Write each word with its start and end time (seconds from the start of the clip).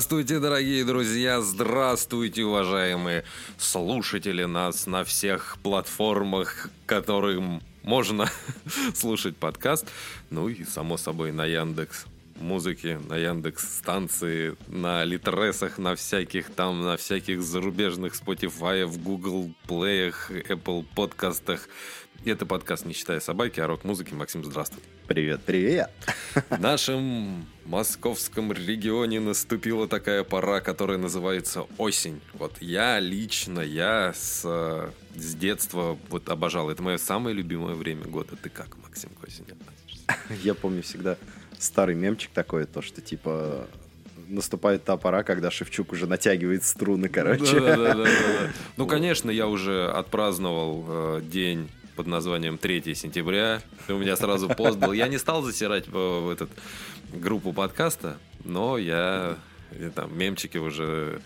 Здравствуйте, 0.00 0.38
дорогие 0.38 0.82
друзья, 0.82 1.42
здравствуйте, 1.42 2.42
уважаемые 2.42 3.22
слушатели 3.58 4.44
нас 4.44 4.86
на 4.86 5.04
всех 5.04 5.58
платформах, 5.62 6.70
которым 6.86 7.62
можно 7.82 8.26
слушать 8.94 9.36
подкаст. 9.36 9.86
Ну 10.30 10.48
и, 10.48 10.64
само 10.64 10.96
собой, 10.96 11.32
на 11.32 11.44
Яндекс 11.44 12.06
музыки, 12.36 12.98
на 13.10 13.18
Яндекс 13.18 13.76
станции, 13.76 14.56
на 14.68 15.04
Литресах, 15.04 15.76
на 15.76 15.96
всяких 15.96 16.48
там, 16.48 16.80
на 16.80 16.96
всяких 16.96 17.42
зарубежных 17.42 18.14
Spotify, 18.14 18.86
в 18.86 19.02
Google 19.02 19.52
Play, 19.68 20.14
Apple 20.48 20.86
подкастах. 20.96 21.68
Это 22.24 22.46
подкаст 22.46 22.86
«Не 22.86 22.94
считая 22.94 23.20
собаки», 23.20 23.60
а 23.60 23.66
рок-музыки. 23.66 24.14
Максим, 24.14 24.46
здравствуй. 24.46 24.82
Привет, 25.10 25.40
привет. 25.44 25.90
В 26.50 26.60
нашем 26.60 27.44
московском 27.64 28.52
регионе 28.52 29.18
наступила 29.18 29.88
такая 29.88 30.22
пора, 30.22 30.60
которая 30.60 30.98
называется 30.98 31.66
осень. 31.78 32.20
Вот 32.32 32.52
я 32.60 33.00
лично, 33.00 33.58
я 33.58 34.12
с, 34.14 34.42
с 35.16 35.34
детства 35.34 35.98
вот 36.10 36.28
обожал. 36.28 36.70
Это 36.70 36.84
мое 36.84 36.96
самое 36.96 37.34
любимое 37.34 37.74
время 37.74 38.04
года. 38.04 38.36
Ты 38.40 38.50
как, 38.50 38.68
Максим, 38.84 39.10
к 39.20 39.24
осени 39.26 39.48
относишься? 39.50 40.38
Я 40.44 40.54
помню 40.54 40.84
всегда 40.84 41.16
старый 41.58 41.96
мемчик 41.96 42.30
такой, 42.32 42.66
то, 42.66 42.80
что 42.80 43.00
типа 43.00 43.66
наступает 44.28 44.84
та 44.84 44.96
пора, 44.96 45.24
когда 45.24 45.50
Шевчук 45.50 45.90
уже 45.90 46.06
натягивает 46.06 46.62
струны, 46.62 47.08
короче. 47.08 47.58
Да, 47.58 47.76
да, 47.76 47.94
да, 47.94 48.04
да. 48.04 48.50
Ну, 48.76 48.86
конечно, 48.86 49.28
я 49.28 49.48
уже 49.48 49.90
отпраздновал 49.90 50.84
э, 50.86 51.22
день 51.24 51.68
под 52.00 52.06
названием 52.06 52.56
3 52.56 52.94
сентября. 52.94 53.60
У 53.86 53.92
меня 53.92 54.16
сразу 54.16 54.48
пост 54.48 54.78
был. 54.78 54.92
Я 54.92 55.06
не 55.06 55.18
стал 55.18 55.42
засирать 55.42 55.86
в, 55.86 56.30
этот 56.30 56.48
группу 57.12 57.52
подкаста, 57.52 58.16
но 58.42 58.78
я, 58.78 59.36
там 59.94 60.16
мемчики 60.16 60.56
уже 60.56 61.20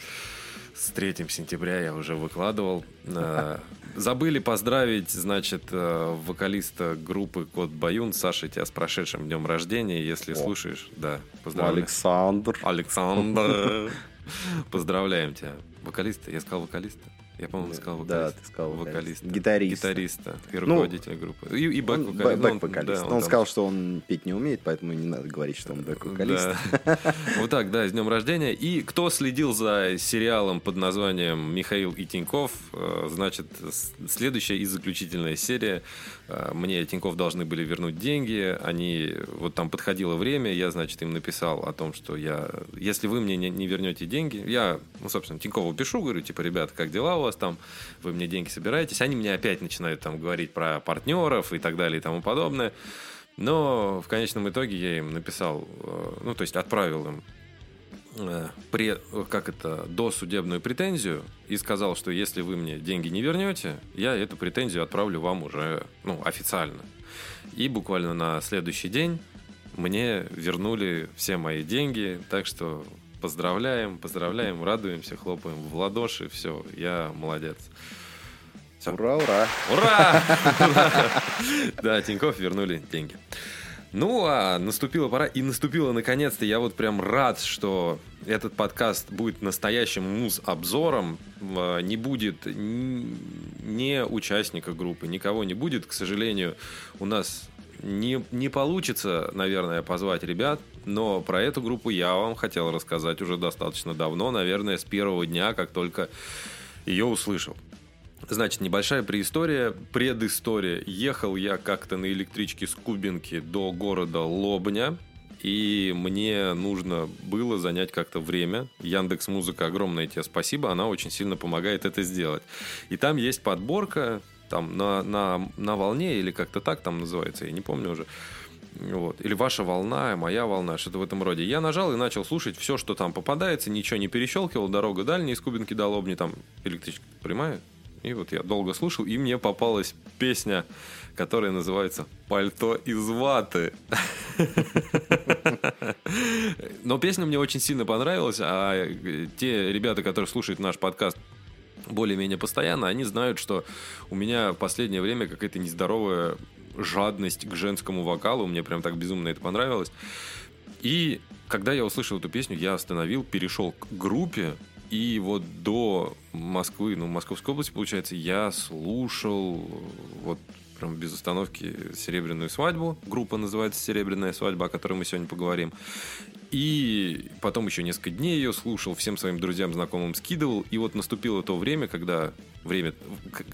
с 0.74 0.90
3 0.90 1.26
сентября 1.28 1.78
я 1.80 1.94
уже 1.94 2.16
выкладывал. 2.16 2.84
Э, 3.04 3.58
забыли 3.94 4.40
поздравить, 4.40 5.10
значит, 5.10 5.66
э, 5.70 6.16
вокалиста 6.26 6.96
группы 6.96 7.44
Кот 7.44 7.70
Баюн. 7.70 8.12
Саша, 8.12 8.48
тебя 8.48 8.66
с 8.66 8.72
прошедшим 8.72 9.26
днем 9.26 9.46
рождения. 9.46 10.02
Если 10.02 10.32
О. 10.32 10.34
слушаешь, 10.34 10.88
да, 10.96 11.20
поздравляю. 11.44 11.84
Александр. 11.84 12.58
Александр. 12.64 13.92
Поздравляем 14.72 15.34
тебя. 15.34 15.52
Вокалиста? 15.84 16.32
Я 16.32 16.40
сказал 16.40 16.62
вокалиста? 16.62 17.08
Я, 17.38 17.48
по-моему, 17.48 17.74
сказал 17.74 17.98
вокалист. 17.98 18.36
Да, 18.36 18.40
ты 18.40 18.46
сказал 18.46 18.72
вокалист. 18.72 19.24
Гитарист. 19.24 19.82
Гитариста 19.82 20.36
и 20.52 20.56
руководитель 20.56 21.12
ну, 21.14 21.18
группы. 21.18 21.58
И, 21.58 21.64
и 21.64 21.80
бэк-вокалист. 21.80 22.42
Ну, 22.42 22.58
бэк-вокалист. 22.58 22.86
Да, 22.86 23.00
он, 23.00 23.04
он 23.04 23.08
там... 23.08 23.22
сказал, 23.22 23.46
что 23.46 23.66
он 23.66 24.02
петь 24.06 24.24
не 24.24 24.32
умеет, 24.32 24.60
поэтому 24.62 24.92
не 24.92 25.06
надо 25.06 25.26
говорить, 25.26 25.56
что 25.56 25.72
он 25.72 25.80
бэк-вокалист. 25.80 26.56
Да. 26.84 26.98
Вот 27.38 27.50
так, 27.50 27.72
да, 27.72 27.88
с 27.88 27.92
днем 27.92 28.08
рождения. 28.08 28.52
И 28.52 28.82
кто 28.82 29.10
следил 29.10 29.52
за 29.52 29.96
сериалом 29.98 30.60
под 30.60 30.76
названием 30.76 31.52
«Михаил 31.54 31.90
и 31.92 32.04
Тиньков», 32.04 32.52
э, 32.72 33.08
значит, 33.10 33.46
следующая 34.08 34.58
и 34.58 34.64
заключительная 34.64 35.34
серия. 35.34 35.82
Э, 36.28 36.52
мне 36.54 36.84
Тиньков 36.84 37.16
должны 37.16 37.44
были 37.44 37.64
вернуть 37.64 37.98
деньги. 37.98 38.56
Они, 38.62 39.12
вот 39.26 39.54
там 39.54 39.70
подходило 39.70 40.14
время, 40.14 40.52
я, 40.52 40.70
значит, 40.70 41.02
им 41.02 41.12
написал 41.12 41.64
о 41.64 41.72
том, 41.72 41.94
что 41.94 42.16
я, 42.16 42.48
если 42.76 43.08
вы 43.08 43.20
мне 43.20 43.36
не, 43.36 43.50
не 43.50 43.66
вернете 43.66 44.06
деньги, 44.06 44.42
я, 44.46 44.78
ну, 45.00 45.08
собственно, 45.08 45.40
Тинькову 45.40 45.74
пишу, 45.74 46.00
говорю, 46.00 46.20
типа, 46.20 46.42
ребята, 46.42 46.72
как 46.76 46.92
дела 46.92 47.23
вас 47.24 47.36
там, 47.36 47.58
вы 48.02 48.12
мне 48.12 48.26
деньги 48.26 48.48
собираетесь. 48.48 49.00
Они 49.00 49.16
мне 49.16 49.34
опять 49.34 49.60
начинают 49.60 50.00
там 50.00 50.18
говорить 50.18 50.52
про 50.52 50.80
партнеров 50.80 51.52
и 51.52 51.58
так 51.58 51.76
далее 51.76 51.98
и 51.98 52.02
тому 52.02 52.22
подобное. 52.22 52.72
Но 53.36 54.00
в 54.00 54.08
конечном 54.08 54.48
итоге 54.48 54.76
я 54.76 54.98
им 54.98 55.12
написал, 55.12 55.66
э, 55.80 56.12
ну, 56.22 56.34
то 56.34 56.42
есть 56.42 56.54
отправил 56.54 57.08
им 57.08 57.24
э, 58.16 58.48
пре, 58.70 59.00
как 59.28 59.48
это, 59.48 59.86
досудебную 59.88 60.60
претензию 60.60 61.24
и 61.48 61.56
сказал, 61.56 61.96
что 61.96 62.10
если 62.10 62.42
вы 62.42 62.56
мне 62.56 62.78
деньги 62.78 63.08
не 63.08 63.22
вернете, 63.22 63.80
я 63.94 64.14
эту 64.14 64.36
претензию 64.36 64.84
отправлю 64.84 65.20
вам 65.20 65.42
уже 65.42 65.84
ну, 66.04 66.20
официально. 66.24 66.82
И 67.56 67.68
буквально 67.68 68.14
на 68.14 68.40
следующий 68.40 68.88
день 68.88 69.18
мне 69.76 70.26
вернули 70.30 71.08
все 71.16 71.36
мои 71.36 71.62
деньги, 71.62 72.20
так 72.30 72.46
что 72.46 72.84
поздравляем, 73.24 73.96
поздравляем, 73.96 74.62
радуемся, 74.62 75.16
хлопаем 75.16 75.56
в 75.56 75.74
ладоши, 75.76 76.28
все, 76.28 76.62
я 76.76 77.10
молодец. 77.14 77.56
Все. 78.78 78.92
Ура, 78.92 79.16
ура! 79.16 79.48
Ура! 79.72 80.22
Да, 81.82 82.02
Тиньков 82.02 82.38
вернули 82.38 82.82
деньги. 82.92 83.16
Ну, 83.92 84.26
а 84.26 84.58
наступила 84.58 85.08
пора, 85.08 85.24
и 85.24 85.40
наступила 85.40 85.92
наконец-то. 85.92 86.44
Я 86.44 86.58
вот 86.58 86.74
прям 86.74 87.00
рад, 87.00 87.40
что 87.40 87.98
этот 88.26 88.52
подкаст 88.52 89.10
будет 89.10 89.40
настоящим 89.40 90.02
муз-обзором. 90.02 91.16
А, 91.40 91.78
не 91.78 91.96
будет 91.96 92.44
не 92.44 94.04
участника 94.04 94.74
группы, 94.74 95.06
никого 95.06 95.44
не 95.44 95.54
будет. 95.54 95.86
К 95.86 95.94
сожалению, 95.94 96.56
у 97.00 97.06
нас 97.06 97.48
не, 97.82 98.22
не 98.32 98.50
получится, 98.50 99.30
наверное, 99.32 99.80
позвать 99.80 100.24
ребят, 100.24 100.60
но 100.84 101.20
про 101.20 101.42
эту 101.42 101.62
группу 101.62 101.90
я 101.90 102.14
вам 102.14 102.34
хотел 102.34 102.70
рассказать 102.70 103.20
уже 103.22 103.36
достаточно 103.36 103.94
давно, 103.94 104.30
наверное, 104.30 104.78
с 104.78 104.84
первого 104.84 105.26
дня, 105.26 105.54
как 105.54 105.70
только 105.70 106.08
ее 106.86 107.04
услышал. 107.04 107.56
Значит, 108.28 108.60
небольшая 108.60 109.02
преистория, 109.02 109.72
предыстория. 109.92 110.82
Ехал 110.86 111.36
я 111.36 111.58
как-то 111.58 111.96
на 111.96 112.06
электричке 112.06 112.66
с 112.66 112.74
Кубинки 112.74 113.40
до 113.40 113.70
города 113.72 114.20
Лобня, 114.20 114.96
и 115.42 115.92
мне 115.94 116.54
нужно 116.54 117.08
было 117.24 117.58
занять 117.58 117.92
как-то 117.92 118.20
время. 118.20 118.66
Яндекс 118.80 119.28
Музыка, 119.28 119.66
огромное 119.66 120.06
тебе 120.06 120.22
спасибо, 120.22 120.72
она 120.72 120.88
очень 120.88 121.10
сильно 121.10 121.36
помогает 121.36 121.84
это 121.84 122.02
сделать. 122.02 122.42
И 122.88 122.96
там 122.96 123.18
есть 123.18 123.42
подборка 123.42 124.22
там 124.48 124.76
на, 124.76 125.02
на, 125.02 125.50
на 125.56 125.76
волне 125.76 126.18
или 126.18 126.30
как-то 126.30 126.60
так 126.60 126.80
там 126.80 127.00
называется, 127.00 127.44
я 127.44 127.52
не 127.52 127.60
помню 127.60 127.90
уже. 127.90 128.06
Вот. 128.80 129.20
Или 129.20 129.34
ваша 129.34 129.62
волна, 129.62 130.16
моя 130.16 130.46
волна, 130.46 130.78
что-то 130.78 130.98
в 130.98 131.02
этом 131.02 131.22
роде. 131.22 131.44
Я 131.44 131.60
нажал 131.60 131.92
и 131.92 131.96
начал 131.96 132.24
слушать 132.24 132.56
все, 132.56 132.76
что 132.76 132.94
там 132.94 133.12
попадается, 133.12 133.70
ничего 133.70 133.98
не 133.98 134.08
перещелкивал, 134.08 134.68
дорога 134.68 135.04
дальняя 135.04 135.34
из 135.34 135.40
Кубинки 135.40 135.74
до 135.74 135.86
Лобни, 135.86 136.14
там 136.14 136.32
электричка 136.64 137.04
прямая. 137.22 137.60
И 138.02 138.12
вот 138.12 138.32
я 138.32 138.42
долго 138.42 138.74
слушал, 138.74 139.06
и 139.06 139.16
мне 139.16 139.38
попалась 139.38 139.94
песня, 140.18 140.66
которая 141.14 141.52
называется 141.52 142.06
«Пальто 142.28 142.74
из 142.74 143.08
ваты». 143.08 143.72
Но 146.84 146.98
песня 146.98 147.24
мне 147.24 147.38
очень 147.38 147.60
сильно 147.60 147.86
понравилась, 147.86 148.40
а 148.42 148.86
те 149.38 149.72
ребята, 149.72 150.02
которые 150.02 150.28
слушают 150.28 150.58
наш 150.60 150.78
подкаст 150.78 151.16
более-менее 151.86 152.36
постоянно, 152.36 152.88
они 152.88 153.04
знают, 153.04 153.38
что 153.38 153.64
у 154.10 154.14
меня 154.14 154.52
в 154.52 154.56
последнее 154.56 155.00
время 155.00 155.26
какая-то 155.26 155.58
нездоровая 155.58 156.36
жадность 156.76 157.48
к 157.48 157.54
женскому 157.54 158.02
вокалу. 158.02 158.46
Мне 158.46 158.62
прям 158.62 158.82
так 158.82 158.96
безумно 158.96 159.28
это 159.28 159.40
понравилось. 159.40 159.92
И 160.82 161.20
когда 161.48 161.72
я 161.72 161.84
услышал 161.84 162.18
эту 162.18 162.28
песню, 162.28 162.56
я 162.56 162.74
остановил, 162.74 163.24
перешел 163.24 163.72
к 163.72 163.86
группе, 163.90 164.54
и 164.90 165.18
вот 165.18 165.42
до 165.62 166.16
Москвы, 166.32 166.94
ну, 166.94 167.06
Московской 167.06 167.52
области, 167.52 167.72
получается, 167.72 168.14
я 168.14 168.52
слушал 168.52 169.68
вот 170.22 170.38
прям 170.78 170.96
без 170.96 171.14
остановки 171.14 171.74
«Серебряную 171.94 172.50
свадьбу». 172.50 172.98
Группа 173.06 173.36
называется 173.36 173.80
«Серебряная 173.80 174.32
свадьба», 174.32 174.66
о 174.66 174.68
которой 174.68 174.94
мы 174.94 175.04
сегодня 175.04 175.26
поговорим. 175.26 175.72
И 176.50 177.30
потом 177.40 177.66
еще 177.66 177.82
несколько 177.82 178.10
дней 178.10 178.36
ее 178.36 178.52
слушал, 178.52 178.94
всем 178.94 179.16
своим 179.16 179.40
друзьям, 179.40 179.72
знакомым 179.72 180.14
скидывал. 180.14 180.64
И 180.70 180.78
вот 180.78 180.94
наступило 180.94 181.42
то 181.42 181.56
время, 181.56 181.88
когда 181.88 182.32
время, 182.62 182.94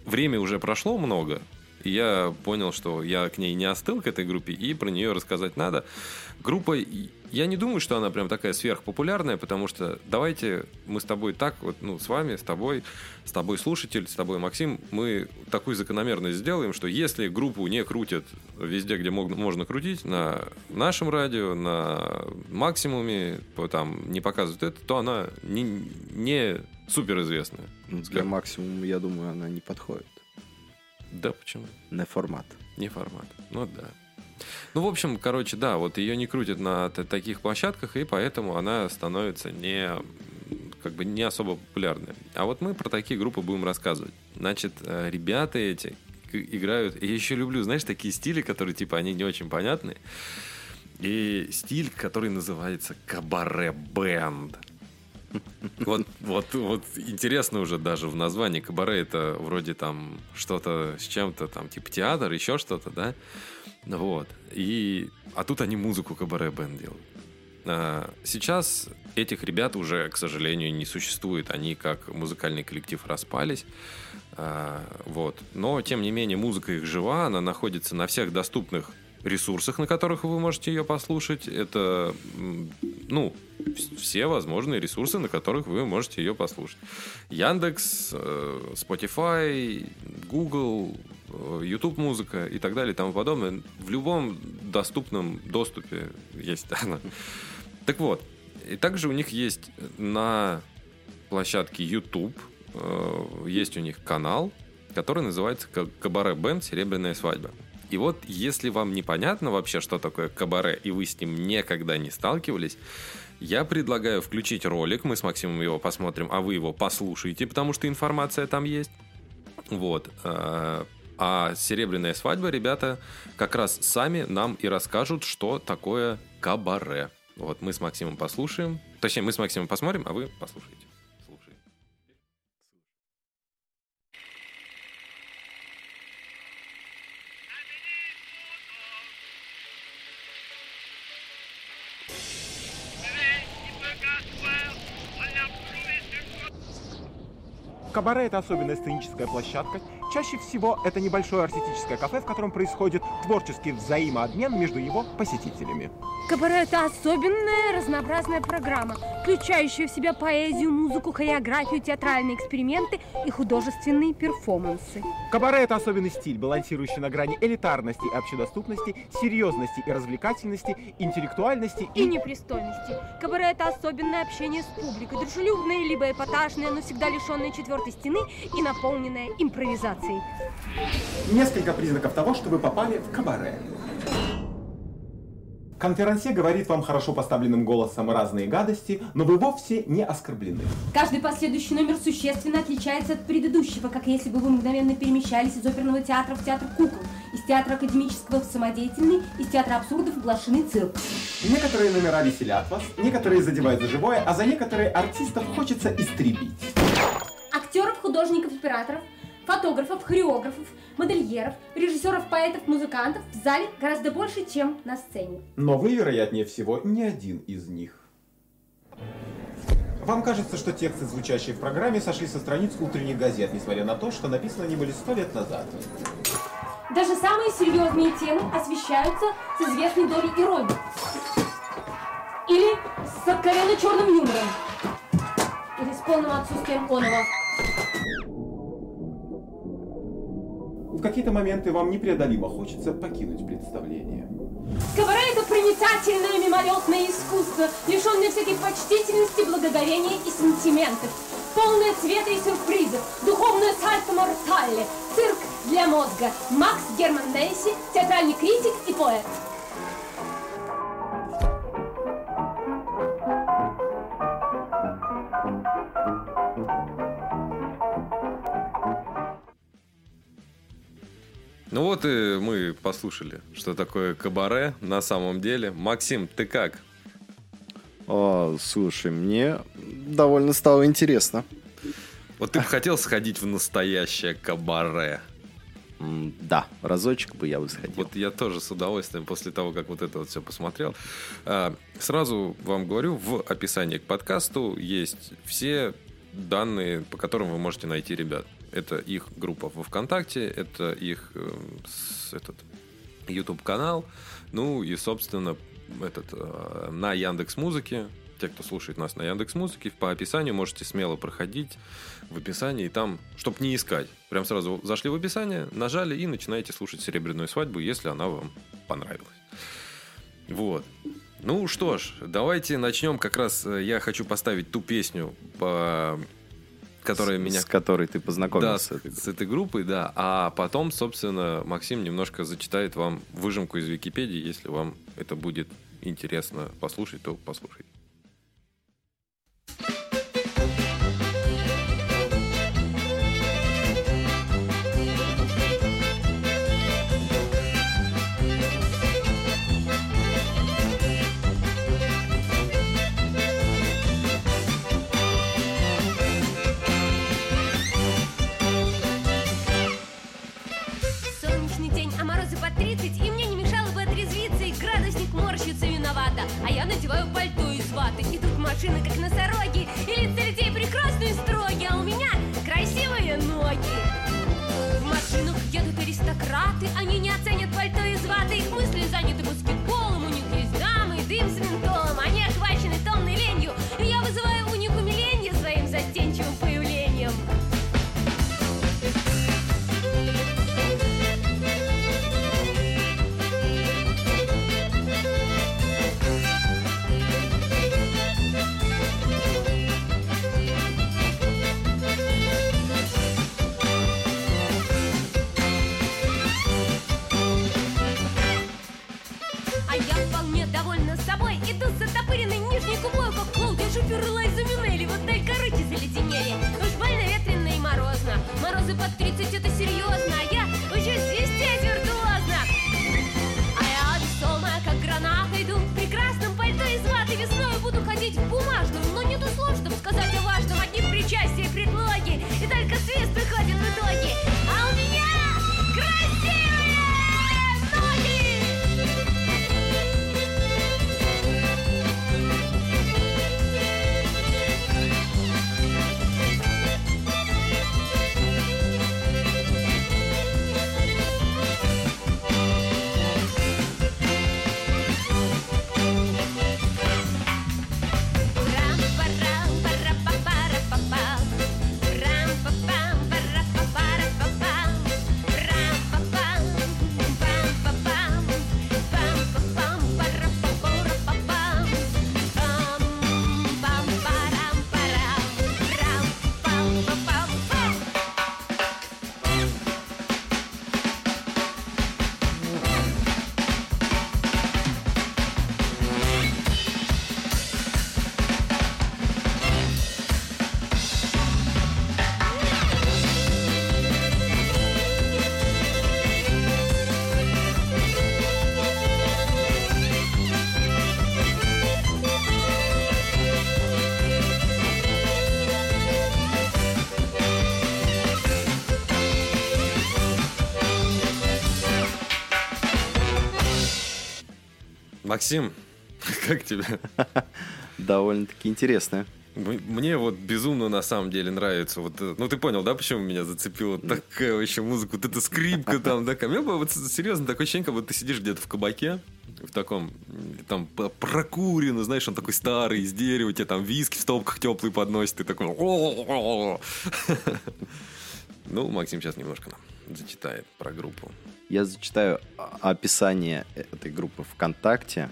время 0.05 0.41
уже 0.41 0.59
прошло 0.59 0.99
много, 0.99 1.41
И 1.85 1.91
я 1.91 2.35
понял, 2.45 2.73
что 2.73 3.03
я 3.03 3.29
к 3.29 3.39
ней 3.39 3.55
не 3.55 3.65
остыл, 3.65 4.01
к 4.03 4.07
этой 4.07 4.25
группе, 4.25 4.53
и 4.53 4.75
про 4.75 4.91
нее 4.91 5.13
рассказать 5.13 5.57
надо. 5.57 5.85
Группа, 6.43 6.75
я 7.31 7.47
не 7.47 7.57
думаю, 7.57 7.81
что 7.81 7.97
она 7.97 8.11
прям 8.11 8.29
такая 8.29 8.53
сверхпопулярная, 8.53 9.37
потому 9.37 9.69
что 9.69 9.99
давайте 10.07 10.65
мы 10.87 11.01
с 11.01 11.05
тобой 11.05 11.33
так, 11.33 11.55
вот, 11.61 11.77
ну, 11.81 11.99
с 11.99 12.09
вами, 12.09 12.37
с 12.37 12.43
тобой, 12.43 12.83
с 13.25 13.33
тобой 13.33 13.59
слушатель, 13.59 14.09
с 14.09 14.15
тобой 14.15 14.39
Максим, 14.39 14.81
мы 14.91 15.29
такую 15.51 15.77
закономерность 15.77 16.39
сделаем, 16.39 16.73
что 16.73 16.87
если 16.87 17.29
группу 17.29 17.67
не 17.67 17.85
крутят 17.85 18.25
везде, 18.59 18.97
где 18.97 19.11
мог, 19.11 19.31
можно 19.37 19.65
крутить, 19.65 20.05
на 20.05 20.49
нашем 20.71 21.11
радио, 21.11 21.55
на 21.55 22.25
максимуме, 22.49 23.41
там 23.71 24.11
не 24.11 24.21
показывают 24.21 24.63
это, 24.63 24.87
то 24.87 24.99
она 24.99 25.29
не, 25.43 25.89
не 26.13 26.63
суперизвестная. 26.89 27.67
Для 27.89 28.25
максимума, 28.25 28.87
я 28.87 28.99
думаю, 28.99 29.31
она 29.31 29.49
не 29.49 29.61
подходит. 29.61 30.07
Да, 31.13 31.33
почему? 31.33 31.67
Не 31.91 32.05
формат. 32.05 32.47
Не 32.77 32.89
формат. 32.89 33.27
Ну 33.51 33.67
да. 33.67 33.89
Ну, 34.75 34.83
в 34.83 34.87
общем, 34.87 35.19
короче, 35.19 35.57
да, 35.57 35.77
вот 35.77 35.99
ее 35.99 36.17
не 36.17 36.27
крутят 36.27 36.59
на 36.61 36.89
таких 36.91 37.41
площадках, 37.41 37.97
и 37.97 38.05
поэтому 38.05 38.57
она 38.57 38.89
становится 38.89 39.51
не 39.51 39.91
как 40.83 40.95
бы 40.95 41.05
не 41.05 41.23
особо 41.23 41.57
популярной. 41.57 42.15
А 42.35 42.45
вот 42.45 42.61
мы 42.61 42.75
про 42.75 42.89
такие 42.89 43.19
группы 43.19 43.43
будем 43.43 43.65
рассказывать. 43.65 44.15
Значит, 44.37 44.73
э, 44.83 45.11
ребята 45.11 45.59
эти 45.59 45.95
играют... 46.33 47.03
Я 47.03 47.13
еще 47.13 47.35
люблю, 47.35 47.63
знаешь, 47.63 47.85
такие 47.85 48.13
стили, 48.13 48.41
которые, 48.41 48.75
типа, 48.75 48.97
они 48.97 49.13
не 49.13 49.25
очень 49.25 49.51
понятны. 49.51 49.97
И 50.99 51.49
стиль, 51.53 51.91
который 51.91 52.31
называется 52.31 52.95
кабаре-бенд. 53.07 54.57
Вот, 55.79 56.07
вот, 56.21 56.55
вот 56.55 56.85
интересно 56.97 57.61
уже 57.61 57.79
даже 57.79 58.09
в 58.09 58.17
названии 58.17 58.61
кабаре 58.61 59.01
это 59.01 59.37
вроде 59.39 59.75
там 59.75 60.21
что-то 60.35 60.97
с 60.99 61.07
чем-то 61.07 61.47
там 61.49 61.69
типа 61.69 61.91
театр, 61.91 62.33
еще 62.33 62.59
что-то, 62.59 62.91
да? 62.91 63.15
Вот. 63.87 64.29
И, 64.53 65.09
а 65.35 65.45
тут 65.45 65.61
они 65.61 65.77
музыку 65.77 66.15
кабаре-бенд 66.15 66.79
делают. 66.79 67.03
А, 67.65 68.13
сейчас 68.25 68.89
этих 69.15 69.45
ребят 69.45 69.77
уже, 69.77 70.09
к 70.09 70.17
сожалению, 70.17 70.73
не 70.75 70.85
существует. 70.85 71.51
Они 71.51 71.75
как 71.75 72.09
музыкальный 72.09 72.65
коллектив 72.65 73.05
распались. 73.07 73.65
А, 74.33 74.85
вот. 75.07 75.39
Но, 75.55 75.81
тем 75.83 76.03
не 76.03 76.11
менее, 76.11 76.37
музыка 76.37 76.73
их 76.73 76.87
жива, 76.87 77.27
она 77.27 77.41
находится 77.41 77.95
на 77.95 78.07
всех 78.07 78.33
доступных 78.33 78.91
ресурсах, 79.27 79.79
на 79.79 79.87
которых 79.87 80.25
вы 80.25 80.41
можете 80.41 80.73
ее 80.73 80.85
послушать. 80.85 81.49
Это, 81.49 82.15
ну, 83.09 83.35
все 83.99 84.27
возможные 84.27 84.81
ресурсы, 84.81 85.19
на 85.19 85.29
которых 85.29 85.67
вы 85.67 85.85
можете 85.85 86.23
ее 86.23 86.35
послушать. 86.35 86.79
Яндекс, 87.29 88.11
э, 88.13 88.75
Spotify, 88.75 89.87
Google, 90.29 90.97
э, 91.29 91.63
YouTube 91.65 91.99
музыка 91.99 92.47
и 92.47 92.59
так 92.59 92.75
далее 92.75 92.93
и 92.93 92.97
тому 92.97 93.13
подобное. 93.13 93.63
В 93.79 93.91
любом 93.91 94.39
доступном 94.63 95.41
доступе 95.45 96.09
есть 96.35 96.67
она. 96.83 97.01
Так 97.87 98.01
вот, 98.01 98.23
и 98.69 98.77
также 98.77 99.09
у 99.09 99.13
них 99.13 99.29
есть 99.29 99.71
на 99.99 100.63
площадке 101.29 101.85
YouTube, 101.85 102.37
э, 102.75 103.25
есть 103.47 103.77
у 103.77 103.81
них 103.81 104.03
канал, 104.03 104.53
который 104.95 105.23
называется 105.23 105.69
Кабаре 105.69 106.35
Бенд 106.35 106.65
Серебряная 106.65 107.15
свадьба. 107.15 107.51
И 107.91 107.97
вот, 107.97 108.17
если 108.27 108.69
вам 108.69 108.93
непонятно 108.93 109.51
вообще, 109.51 109.81
что 109.81 109.99
такое 109.99 110.29
кабаре, 110.29 110.79
и 110.83 110.91
вы 110.91 111.05
с 111.05 111.21
ним 111.21 111.47
никогда 111.47 111.99
не 111.99 112.11
сталкивались, 112.11 112.79
я 113.41 113.65
предлагаю 113.65 114.23
включить 114.23 114.65
ролик, 114.65 115.05
мы 115.05 115.17
с 115.17 115.23
Максимом 115.23 115.61
его 115.61 115.79
посмотрим, 115.79 116.29
а 116.31 116.41
вы 116.41 116.55
его 116.55 116.73
послушаете, 116.73 117.47
потому 117.47 117.73
что 117.73 117.89
информация 117.89 118.47
там 118.47 118.65
есть. 118.65 118.91
Вот. 119.71 120.11
Э, 120.25 120.85
а 121.19 121.55
«Серебряная 121.55 122.15
свадьба» 122.15 122.49
ребята 122.49 122.99
как 123.37 123.55
раз 123.55 123.79
сами 123.81 124.25
нам 124.29 124.55
и 124.55 124.69
расскажут, 124.69 125.25
что 125.25 125.59
такое 125.59 126.19
кабаре. 126.41 127.11
Вот 127.37 127.63
мы 127.63 127.73
с 127.73 127.81
Максимом 127.81 128.17
послушаем. 128.17 128.81
Точнее, 129.01 129.23
мы 129.23 129.33
с 129.33 129.39
Максимом 129.39 129.69
посмотрим, 129.69 130.03
а 130.07 130.13
вы 130.13 130.31
послушаете. 130.39 130.90
Кабаре– 147.93 148.27
это 148.27 148.39
особенная 148.39 148.77
сценическая 148.77 149.27
площадка. 149.27 149.81
Чаще 150.13 150.39
всего 150.39 150.79
это 150.85 151.01
небольшое 151.01 151.45
артистическое 151.45 151.97
кафе, 151.97 152.21
в 152.21 152.25
котором 152.25 152.51
происходит 152.51 153.03
творческий 153.25 153.73
взаимообмен 153.73 154.59
между 154.59 154.79
его 154.79 155.05
посетителями. 155.19 155.91
Кабаре– 156.29 156.55
это 156.63 156.85
особенная 156.85 157.77
разнообразная 157.77 158.41
программа, 158.41 158.97
включающая 159.23 159.89
в 159.89 159.91
себя 159.91 160.13
поэзию, 160.13 160.71
музыку, 160.73 161.13
хореографию, 161.13 161.81
театральные 161.81 162.37
эксперименты 162.37 163.01
и 163.27 163.31
художественные 163.31 164.15
перформансы. 164.15 165.03
Кабаре– 165.33 165.59
это 165.65 165.77
особенный 165.77 166.11
стиль, 166.11 166.39
балансирующий 166.39 166.99
на 166.99 167.11
грани 167.11 167.37
элитарности 167.41 168.05
и 168.13 168.17
общедоступности, 168.17 168.95
серьезности 169.21 169.83
и 169.85 169.91
развлекательности, 169.91 170.95
интеллектуальности 170.99 171.89
и... 171.95 172.03
и 172.03 172.07
непристойности. 172.07 172.97
Кабаре– 173.21 173.51
это 173.51 173.69
особенное 173.69 174.23
общение 174.23 174.63
с 174.63 174.67
публикой, 174.67 175.19
дружелюбное, 175.19 175.89
либо 175.89 176.11
эпатажное, 176.11 176.71
но 176.71 176.81
всегда 176.81 177.09
лишенное 177.09 177.51
четвертой 177.51 177.80
стены 177.89 178.19
и 178.57 178.63
наполненное 178.63 179.29
импровизацией. 179.39 180.21
Несколько 181.33 181.73
признаков 181.73 182.13
того, 182.13 182.35
что 182.35 182.49
вы 182.49 182.59
попали 182.59 182.99
в 182.99 183.11
кабаре. 183.11 183.59
Конферансье 185.81 186.33
говорит 186.33 186.69
вам 186.69 186.83
хорошо 186.83 187.15
поставленным 187.15 187.65
голосом 187.65 188.11
разные 188.11 188.47
гадости, 188.47 189.03
но 189.15 189.25
вы 189.25 189.39
вовсе 189.39 189.85
не 189.87 190.05
оскорблены. 190.05 190.61
Каждый 190.93 191.21
последующий 191.21 191.75
номер 191.75 191.97
существенно 191.97 192.61
отличается 192.61 193.15
от 193.15 193.27
предыдущего, 193.27 193.89
как 193.89 194.07
если 194.07 194.29
бы 194.29 194.41
вы 194.41 194.51
мгновенно 194.51 194.95
перемещались 194.95 195.57
из 195.57 195.65
оперного 195.65 196.03
театра 196.03 196.35
в 196.35 196.45
театр 196.45 196.69
кукол, 196.77 196.99
из 197.33 197.43
театра 197.45 197.75
академического 197.75 198.41
в 198.41 198.45
самодеятельный, 198.45 199.23
из 199.39 199.47
театра 199.49 199.77
абсурдов 199.77 200.17
в 200.17 200.21
глашенный 200.21 200.65
цирк. 200.65 200.95
Некоторые 201.49 201.91
номера 201.93 202.23
веселят 202.23 202.71
вас, 202.71 202.83
некоторые 202.99 203.43
задевают 203.43 203.81
за 203.81 203.89
живое, 203.89 204.23
а 204.23 204.35
за 204.35 204.45
некоторые 204.45 204.91
артистов 204.91 205.45
хочется 205.57 205.89
истребить. 205.97 206.51
Актеров, 207.53 207.99
художников, 208.01 208.53
операторов, 208.53 209.03
фотографов, 209.47 210.05
хореографов, 210.05 210.67
модельеров, 210.97 211.55
режиссеров, 211.75 212.29
поэтов, 212.29 212.67
музыкантов 212.67 213.23
в 213.33 213.43
зале 213.43 213.67
гораздо 213.81 214.11
больше, 214.11 214.45
чем 214.45 214.81
на 214.85 214.97
сцене. 214.97 215.41
Но 215.57 215.77
вы, 215.77 215.97
вероятнее 215.97 216.45
всего, 216.45 216.81
не 216.85 217.03
один 217.03 217.39
из 217.47 217.67
них. 217.69 217.97
Вам 220.05 220.23
кажется, 220.23 220.57
что 220.57 220.73
тексты, 220.73 221.05
звучащие 221.05 221.55
в 221.55 221.61
программе, 221.61 222.01
сошли 222.01 222.27
со 222.27 222.39
страниц 222.39 222.73
утренних 222.81 223.19
газет, 223.19 223.53
несмотря 223.53 223.85
на 223.85 223.97
то, 223.97 224.11
что 224.11 224.29
написаны 224.29 224.65
они 224.65 224.77
были 224.77 224.93
сто 224.93 225.13
лет 225.15 225.35
назад. 225.35 225.67
Даже 226.95 227.15
самые 227.15 227.51
серьезные 227.51 228.13
темы 228.19 228.41
освещаются 228.55 229.27
с 229.59 229.69
известной 229.69 230.09
долей 230.09 230.31
иронии. 230.37 230.75
Или 232.49 232.75
с 233.07 233.29
откровенно 233.29 233.77
черным 233.77 234.09
юмором. 234.09 235.00
Полным 236.11 236.33
отсутствием 236.33 236.91
оного. 236.91 237.25
В 240.99 241.01
какие-то 241.01 241.31
моменты 241.31 241.71
вам 241.71 241.89
непреодолимо 241.93 242.49
хочется 242.49 242.93
покинуть 242.93 243.47
представление. 243.47 244.29
Кабаре– 244.97 245.21
это 245.33 245.47
проницательное 245.47 246.45
мимолетное 246.45 247.07
искусство, 247.07 247.69
лишенное 247.87 248.29
всякой 248.29 248.57
почтительности, 248.57 249.47
благоговения 249.47 250.19
и 250.27 250.31
сантиментов. 250.31 251.11
Полное 251.55 251.95
цвета 252.01 252.31
и 252.31 252.41
сюрпризов, 252.41 253.23
духовное 253.25 253.73
сальто 253.75 254.13
мортале, 254.13 254.85
цирк 255.15 255.39
для 255.67 255.87
мозга. 255.87 256.33
Макс 256.51 256.83
Герман 256.99 257.33
Нейси, 257.33 257.71
театральный 257.95 258.35
критик 258.35 258.75
и 258.89 258.93
поэт. 258.93 259.25
Ну 271.71 271.85
вот 271.85 272.05
и 272.05 272.39
мы 272.41 272.75
послушали, 272.75 273.41
что 273.55 273.75
такое 273.75 274.15
кабаре 274.15 274.75
на 274.81 275.01
самом 275.01 275.41
деле. 275.41 275.71
Максим, 275.71 276.27
ты 276.27 276.45
как? 276.45 276.81
О, 278.09 278.57
слушай, 278.61 279.13
мне 279.13 279.59
довольно 279.77 280.53
стало 280.53 280.85
интересно. 280.85 281.45
Вот 282.41 282.53
ты 282.53 282.59
бы 282.59 282.65
хотел 282.65 282.99
сходить 282.99 283.41
в 283.41 283.47
настоящее 283.47 284.35
кабаре? 284.35 285.21
Да, 286.01 286.67
разочек 286.83 287.37
бы 287.37 287.47
я 287.47 287.61
бы 287.61 287.69
сходил. 287.69 287.93
Вот 287.95 288.17
я 288.17 288.31
тоже 288.31 288.61
с 288.61 288.71
удовольствием 288.71 289.25
после 289.25 289.53
того, 289.53 289.71
как 289.71 289.89
вот 289.91 290.03
это 290.03 290.19
вот 290.19 290.31
все 290.31 290.41
посмотрел. 290.41 290.95
А, 291.45 291.75
сразу 291.99 292.57
вам 292.65 292.89
говорю, 292.89 293.17
в 293.17 293.43
описании 293.43 293.99
к 293.99 294.05
подкасту 294.05 294.77
есть 294.79 295.35
все 295.45 295.93
данные, 296.33 297.03
по 297.03 297.19
которым 297.19 297.51
вы 297.51 297.59
можете 297.59 297.87
найти 297.87 298.17
ребят. 298.17 298.47
Это 298.73 298.99
их 298.99 299.27
группа 299.37 299.69
во 299.69 299.83
ВКонтакте, 299.83 300.47
это 300.47 300.93
их 300.93 301.33
э, 301.35 301.51
этот 302.33 302.57
YouTube-канал, 303.29 304.05
ну 304.53 304.83
и, 304.83 304.97
собственно, 304.97 305.57
этот, 306.01 306.27
э, 306.33 306.89
на 306.91 307.13
Яндекс 307.13 307.57
Музыке. 307.57 308.07
Те, 308.41 308.49
кто 308.49 308.63
слушает 308.63 308.97
нас 308.97 309.17
на 309.17 309.23
Яндекс 309.23 309.55
Музыке, 309.55 309.91
по 309.91 310.11
описанию 310.11 310.55
можете 310.55 310.85
смело 310.85 311.17
проходить 311.17 311.77
в 312.31 312.39
описании, 312.39 312.87
и 312.87 312.89
там, 312.89 313.19
чтобы 313.37 313.59
не 313.61 313.75
искать, 313.75 314.09
прям 314.31 314.47
сразу 314.47 314.81
зашли 314.83 315.11
в 315.11 315.15
описание, 315.15 315.69
нажали 315.73 316.17
и 316.17 316.27
начинаете 316.27 316.73
слушать 316.73 317.03
«Серебряную 317.03 317.49
свадьбу», 317.49 317.81
если 317.81 318.09
она 318.09 318.29
вам 318.29 318.51
понравилась. 318.89 319.27
Вот. 320.49 320.85
Ну 321.43 321.67
что 321.69 321.99
ж, 321.99 322.13
давайте 322.21 322.77
начнем. 322.77 323.19
Как 323.19 323.37
раз 323.37 323.65
э, 323.65 323.83
я 323.83 324.01
хочу 324.01 324.25
поставить 324.25 324.71
ту 324.71 324.81
песню, 324.81 325.35
по... 325.59 326.19
которая 327.03 327.39
с, 327.39 327.41
меня 327.41 327.61
с 327.61 327.65
которой 327.65 328.07
ты 328.07 328.19
да, 328.19 328.27
познакомился. 328.27 329.01
с, 329.05 329.23
с 329.25 329.29
этой 329.29 329.47
группой, 329.47 329.85
да. 329.85 330.13
А 330.17 330.51
потом, 330.51 330.93
собственно, 330.93 331.63
Максим 331.65 332.05
немножко 332.05 332.45
зачитает 332.45 332.97
вам 332.97 333.23
выжимку 333.33 333.79
из 333.79 333.87
Википедии. 333.87 334.47
Если 334.47 334.69
вам 334.69 334.95
это 335.17 335.37
будет 335.37 335.69
интересно 336.03 336.71
послушать, 336.81 337.23
то 337.23 337.35
послушайте. 337.35 337.89
Машины, 368.81 369.03
как 369.07 369.17
носороги 369.19 369.89
И 370.07 370.21
лица 370.21 370.47
людей 370.47 370.73
прекрасные 370.73 371.31
и 371.31 371.35
строги 371.35 371.87
А 371.91 371.97
у 371.97 372.03
меня 372.03 372.31
красивые 372.65 373.37
ноги. 373.37 373.79
В 375.01 375.05
машинах 375.05 375.57
едут 375.71 375.99
аристократы 375.99 376.89
Они 376.97 377.19
не 377.19 377.30
Максим, 515.31 515.73
как 516.49 516.65
тебе? 516.65 516.85
Довольно-таки 517.99 518.69
интересная. 518.69 519.27
М- 519.55 519.81
Мне 519.87 520.17
вот 520.17 520.35
безумно 520.35 520.89
на 520.89 521.03
самом 521.03 521.31
деле 521.31 521.53
нравится. 521.53 522.01
Вот, 522.01 522.15
ну, 522.21 522.49
ты 522.49 522.57
понял, 522.57 522.83
да, 522.83 522.97
почему 522.97 523.21
меня 523.21 523.45
зацепила 523.45 524.01
такая 524.01 524.55
вообще 524.55 524.83
музыка? 524.83 525.15
Вот 525.15 525.25
эта 525.25 525.41
скрипка 525.41 525.99
там, 526.05 526.25
да. 526.25 526.35
Было 526.35 526.79
вот 526.79 526.91
серьезно 526.91 527.47
такое 527.47 527.63
ощущение, 527.65 527.85
как 527.85 527.95
будто 527.95 528.09
ты 528.09 528.15
сидишь 528.15 528.41
где-то 528.41 528.61
в 528.61 528.67
кабаке, 528.67 529.21
в 529.63 529.71
таком, 529.71 530.13
там, 530.67 530.89
прокурено, 530.89 532.03
знаешь, 532.03 532.27
он 532.27 532.35
такой 532.35 532.53
старый, 532.53 533.03
из 533.03 533.13
дерева, 533.13 533.53
тебе 533.53 533.67
там 533.67 533.85
виски 533.85 534.19
в 534.19 534.23
стопках 534.23 534.59
теплый 534.59 534.91
подносит, 534.91 535.37
ты 535.37 535.45
такой... 535.45 535.69
Ну, 538.67 538.89
Максим 538.89 539.21
сейчас 539.23 539.37
немножко 539.37 539.71
нам 539.71 540.17
зачитает 540.17 540.67
про 540.79 540.91
группу. 540.91 541.31
Я 541.71 541.85
зачитаю 541.85 542.41
описание 542.81 543.65
этой 543.77 544.11
группы 544.11 544.43
ВКонтакте. 544.43 545.31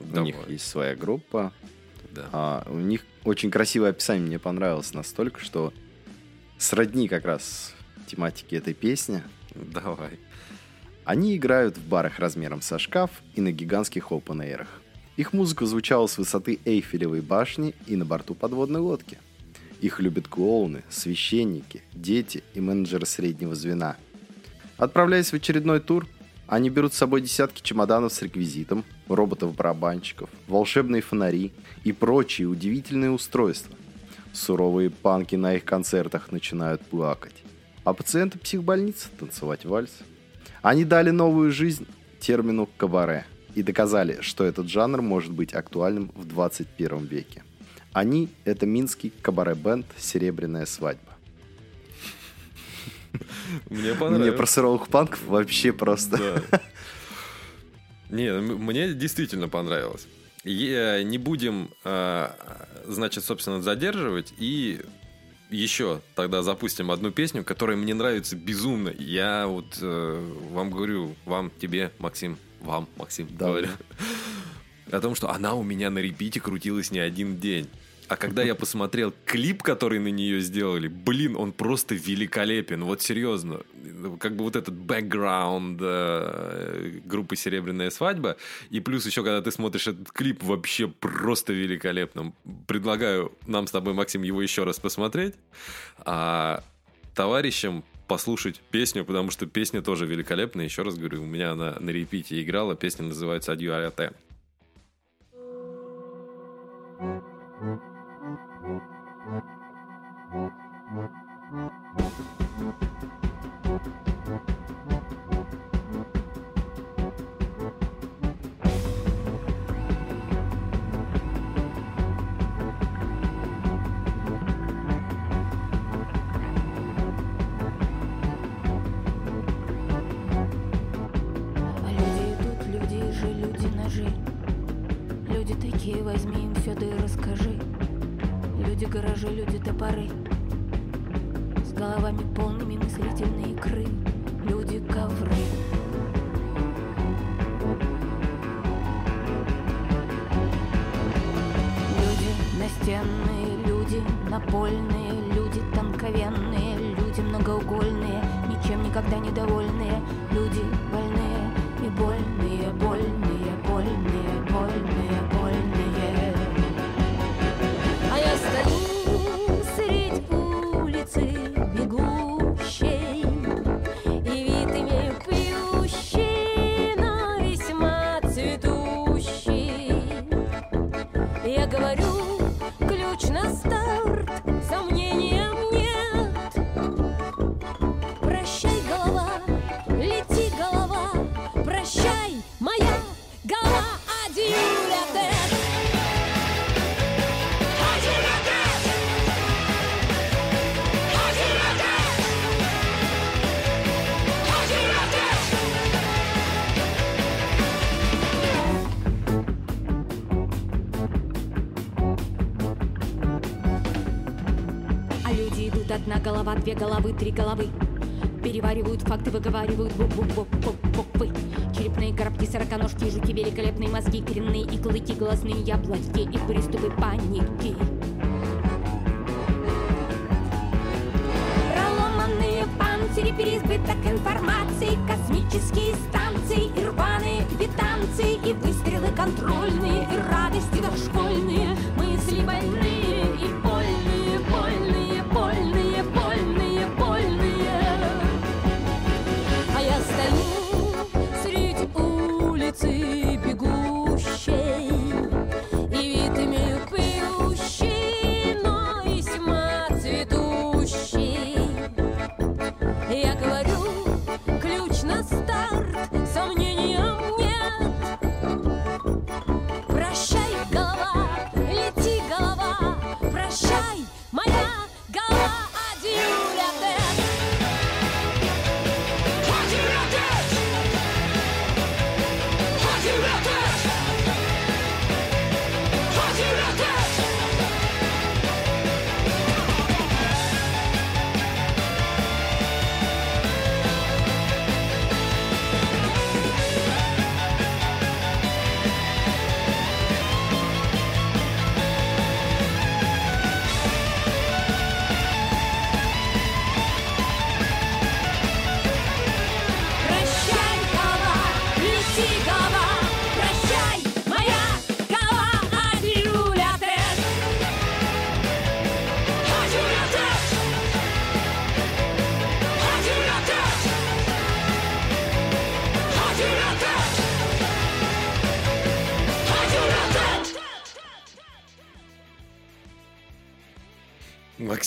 У 0.00 0.04
Давай. 0.04 0.24
них 0.24 0.36
есть 0.48 0.66
своя 0.66 0.96
группа. 0.96 1.52
Да. 2.10 2.28
А, 2.32 2.66
у 2.70 2.78
них 2.78 3.04
очень 3.22 3.50
красивое 3.50 3.90
описание 3.90 4.26
мне 4.26 4.38
понравилось 4.38 4.94
настолько, 4.94 5.40
что 5.40 5.74
сродни 6.56 7.06
как 7.06 7.26
раз 7.26 7.74
тематике 8.06 8.56
этой 8.56 8.72
песни. 8.72 9.22
Давай. 9.54 10.18
Они 11.04 11.36
играют 11.36 11.76
в 11.76 11.86
барах 11.86 12.18
размером 12.18 12.62
со 12.62 12.78
шкаф 12.78 13.10
и 13.34 13.42
на 13.42 13.52
гигантских 13.52 14.10
open 14.10 14.66
Их 15.18 15.34
музыка 15.34 15.66
звучала 15.66 16.06
с 16.06 16.16
высоты 16.16 16.60
Эйфелевой 16.64 17.20
башни 17.20 17.74
и 17.86 17.94
на 17.94 18.06
борту 18.06 18.34
подводной 18.34 18.80
лодки. 18.80 19.18
Их 19.82 20.00
любят 20.00 20.28
клоуны, 20.28 20.82
священники, 20.88 21.82
дети 21.92 22.42
и 22.54 22.60
менеджеры 22.60 23.04
среднего 23.04 23.54
звена. 23.54 23.98
Отправляясь 24.78 25.30
в 25.32 25.34
очередной 25.34 25.80
тур, 25.80 26.06
они 26.46 26.70
берут 26.70 26.94
с 26.94 26.96
собой 26.96 27.20
десятки 27.20 27.60
чемоданов 27.62 28.12
с 28.12 28.22
реквизитом, 28.22 28.84
роботов-барабанщиков, 29.08 30.30
волшебные 30.46 31.02
фонари 31.02 31.52
и 31.84 31.92
прочие 31.92 32.46
удивительные 32.46 33.10
устройства. 33.10 33.76
Суровые 34.32 34.90
панки 34.90 35.34
на 35.34 35.54
их 35.54 35.64
концертах 35.64 36.30
начинают 36.30 36.80
плакать, 36.80 37.34
а 37.84 37.92
пациенты 37.92 38.38
психбольницы 38.38 39.08
танцевать 39.18 39.64
вальс. 39.64 39.90
Они 40.62 40.84
дали 40.84 41.10
новую 41.10 41.50
жизнь 41.50 41.86
термину 42.20 42.68
«кабаре» 42.76 43.26
и 43.54 43.62
доказали, 43.62 44.18
что 44.20 44.44
этот 44.44 44.68
жанр 44.68 45.02
может 45.02 45.32
быть 45.32 45.54
актуальным 45.54 46.12
в 46.14 46.26
21 46.26 47.04
веке. 47.04 47.42
Они– 47.92 48.28
это 48.44 48.64
минский 48.64 49.12
кабаре-бенд 49.22 49.86
«Серебряная 49.96 50.66
свадьба». 50.66 51.07
Мне 53.70 53.80
Мне 53.82 53.94
понравилось. 53.94 54.36
про 54.36 54.46
сыровых 54.46 54.88
панков 54.88 55.22
вообще 55.26 55.72
просто... 55.72 56.42
Да. 56.50 56.60
Не, 58.10 58.32
мне 58.32 58.94
действительно 58.94 59.48
понравилось. 59.48 60.06
Е- 60.44 61.02
Не 61.04 61.18
будем, 61.18 61.70
э, 61.84 62.30
значит, 62.86 63.24
собственно, 63.24 63.60
задерживать. 63.60 64.32
И 64.38 64.80
еще 65.50 66.00
тогда 66.14 66.42
запустим 66.42 66.90
одну 66.90 67.10
песню, 67.10 67.44
которая 67.44 67.76
мне 67.76 67.94
нравится 67.94 68.34
безумно. 68.36 68.92
Я 68.98 69.46
вот 69.46 69.78
э, 69.82 70.32
вам 70.50 70.70
говорю, 70.70 71.16
вам, 71.26 71.50
тебе, 71.60 71.92
Максим, 71.98 72.38
вам, 72.60 72.88
Максим, 72.96 73.28
Да, 73.30 73.46
говорю. 73.48 73.68
О 74.90 75.00
том, 75.00 75.14
что 75.14 75.28
она 75.30 75.54
у 75.54 75.62
меня 75.62 75.90
на 75.90 75.98
репите 75.98 76.40
крутилась 76.40 76.90
не 76.90 76.98
один 77.00 77.36
день. 77.38 77.68
А 78.08 78.16
когда 78.16 78.42
я 78.42 78.54
посмотрел 78.54 79.12
клип, 79.26 79.62
который 79.62 79.98
на 79.98 80.08
нее 80.08 80.40
сделали, 80.40 80.88
блин, 80.88 81.36
он 81.36 81.52
просто 81.52 81.94
великолепен. 81.94 82.84
Вот 82.84 83.02
серьезно. 83.02 83.60
Как 84.18 84.34
бы 84.34 84.44
вот 84.44 84.56
этот 84.56 84.74
бэкграунд 84.74 85.78
э, 85.82 87.00
группы 87.04 87.36
«Серебряная 87.36 87.90
свадьба». 87.90 88.38
И 88.70 88.80
плюс 88.80 89.04
еще, 89.04 89.22
когда 89.22 89.42
ты 89.42 89.50
смотришь 89.50 89.88
этот 89.88 90.10
клип, 90.10 90.42
вообще 90.42 90.88
просто 90.88 91.52
великолепно. 91.52 92.32
Предлагаю 92.66 93.32
нам 93.46 93.66
с 93.66 93.70
тобой, 93.70 93.92
Максим, 93.92 94.22
его 94.22 94.40
еще 94.40 94.64
раз 94.64 94.78
посмотреть. 94.78 95.34
А 95.98 96.64
товарищам 97.14 97.84
послушать 98.06 98.60
песню, 98.70 99.04
потому 99.04 99.30
что 99.30 99.44
песня 99.44 99.82
тоже 99.82 100.06
великолепная. 100.06 100.64
Еще 100.64 100.80
раз 100.82 100.96
говорю, 100.96 101.22
у 101.22 101.26
меня 101.26 101.52
она 101.52 101.76
на 101.78 101.90
репите 101.90 102.42
играла. 102.42 102.74
Песня 102.74 103.04
называется 103.04 103.52
«Адью 103.52 103.76
Арате». 103.76 104.12
А 107.00 107.22
люди 107.60 107.68
идут, 107.68 107.87
люди 135.48 135.54
такие, 135.54 136.02
возьми 136.02 136.44
им 136.44 136.54
все, 136.56 136.74
да 136.74 136.86
и 136.86 136.98
расскажи. 136.98 137.77
Люди 138.80 138.92
гаражи, 138.92 139.26
люди 139.26 139.58
топоры. 139.58 140.08
С 141.64 141.72
головами 141.72 142.22
полными 142.36 142.76
мыслительные 142.76 143.52
икры. 143.52 143.84
Люди 144.48 144.78
ковры. 144.78 145.34
Люди 151.98 152.30
настенные, 152.60 153.66
люди 153.66 154.00
напольные, 154.30 155.12
люди 155.34 155.60
тонковенные, 155.74 156.94
люди 156.94 157.20
многоугольные, 157.20 158.22
ничем 158.48 158.84
никогда 158.84 159.18
недовольные, 159.18 160.00
люди 160.30 160.62
больные 160.92 161.50
и 161.84 161.88
больные, 161.98 162.37
улицы 171.07 171.21
Головы, 216.98 217.12
три 217.18 217.30
головы. 217.30 217.68
Переваривают 218.42 219.02
факты, 219.02 219.30
выговаривают 219.30 219.92
буквы. 219.94 221.30
Черепные 221.76 222.14
коробки, 222.14 222.44
сороконожки, 222.44 223.10
жуки, 223.10 223.32
великолепные 223.32 223.88
мозги, 223.88 224.20
коренные 224.20 224.62
и 224.62 224.78
клыки, 224.78 225.14
глазные 225.14 225.60
яблоки 225.62 226.20
и 226.20 226.38
приступы 226.46 226.90
паники. 227.00 227.76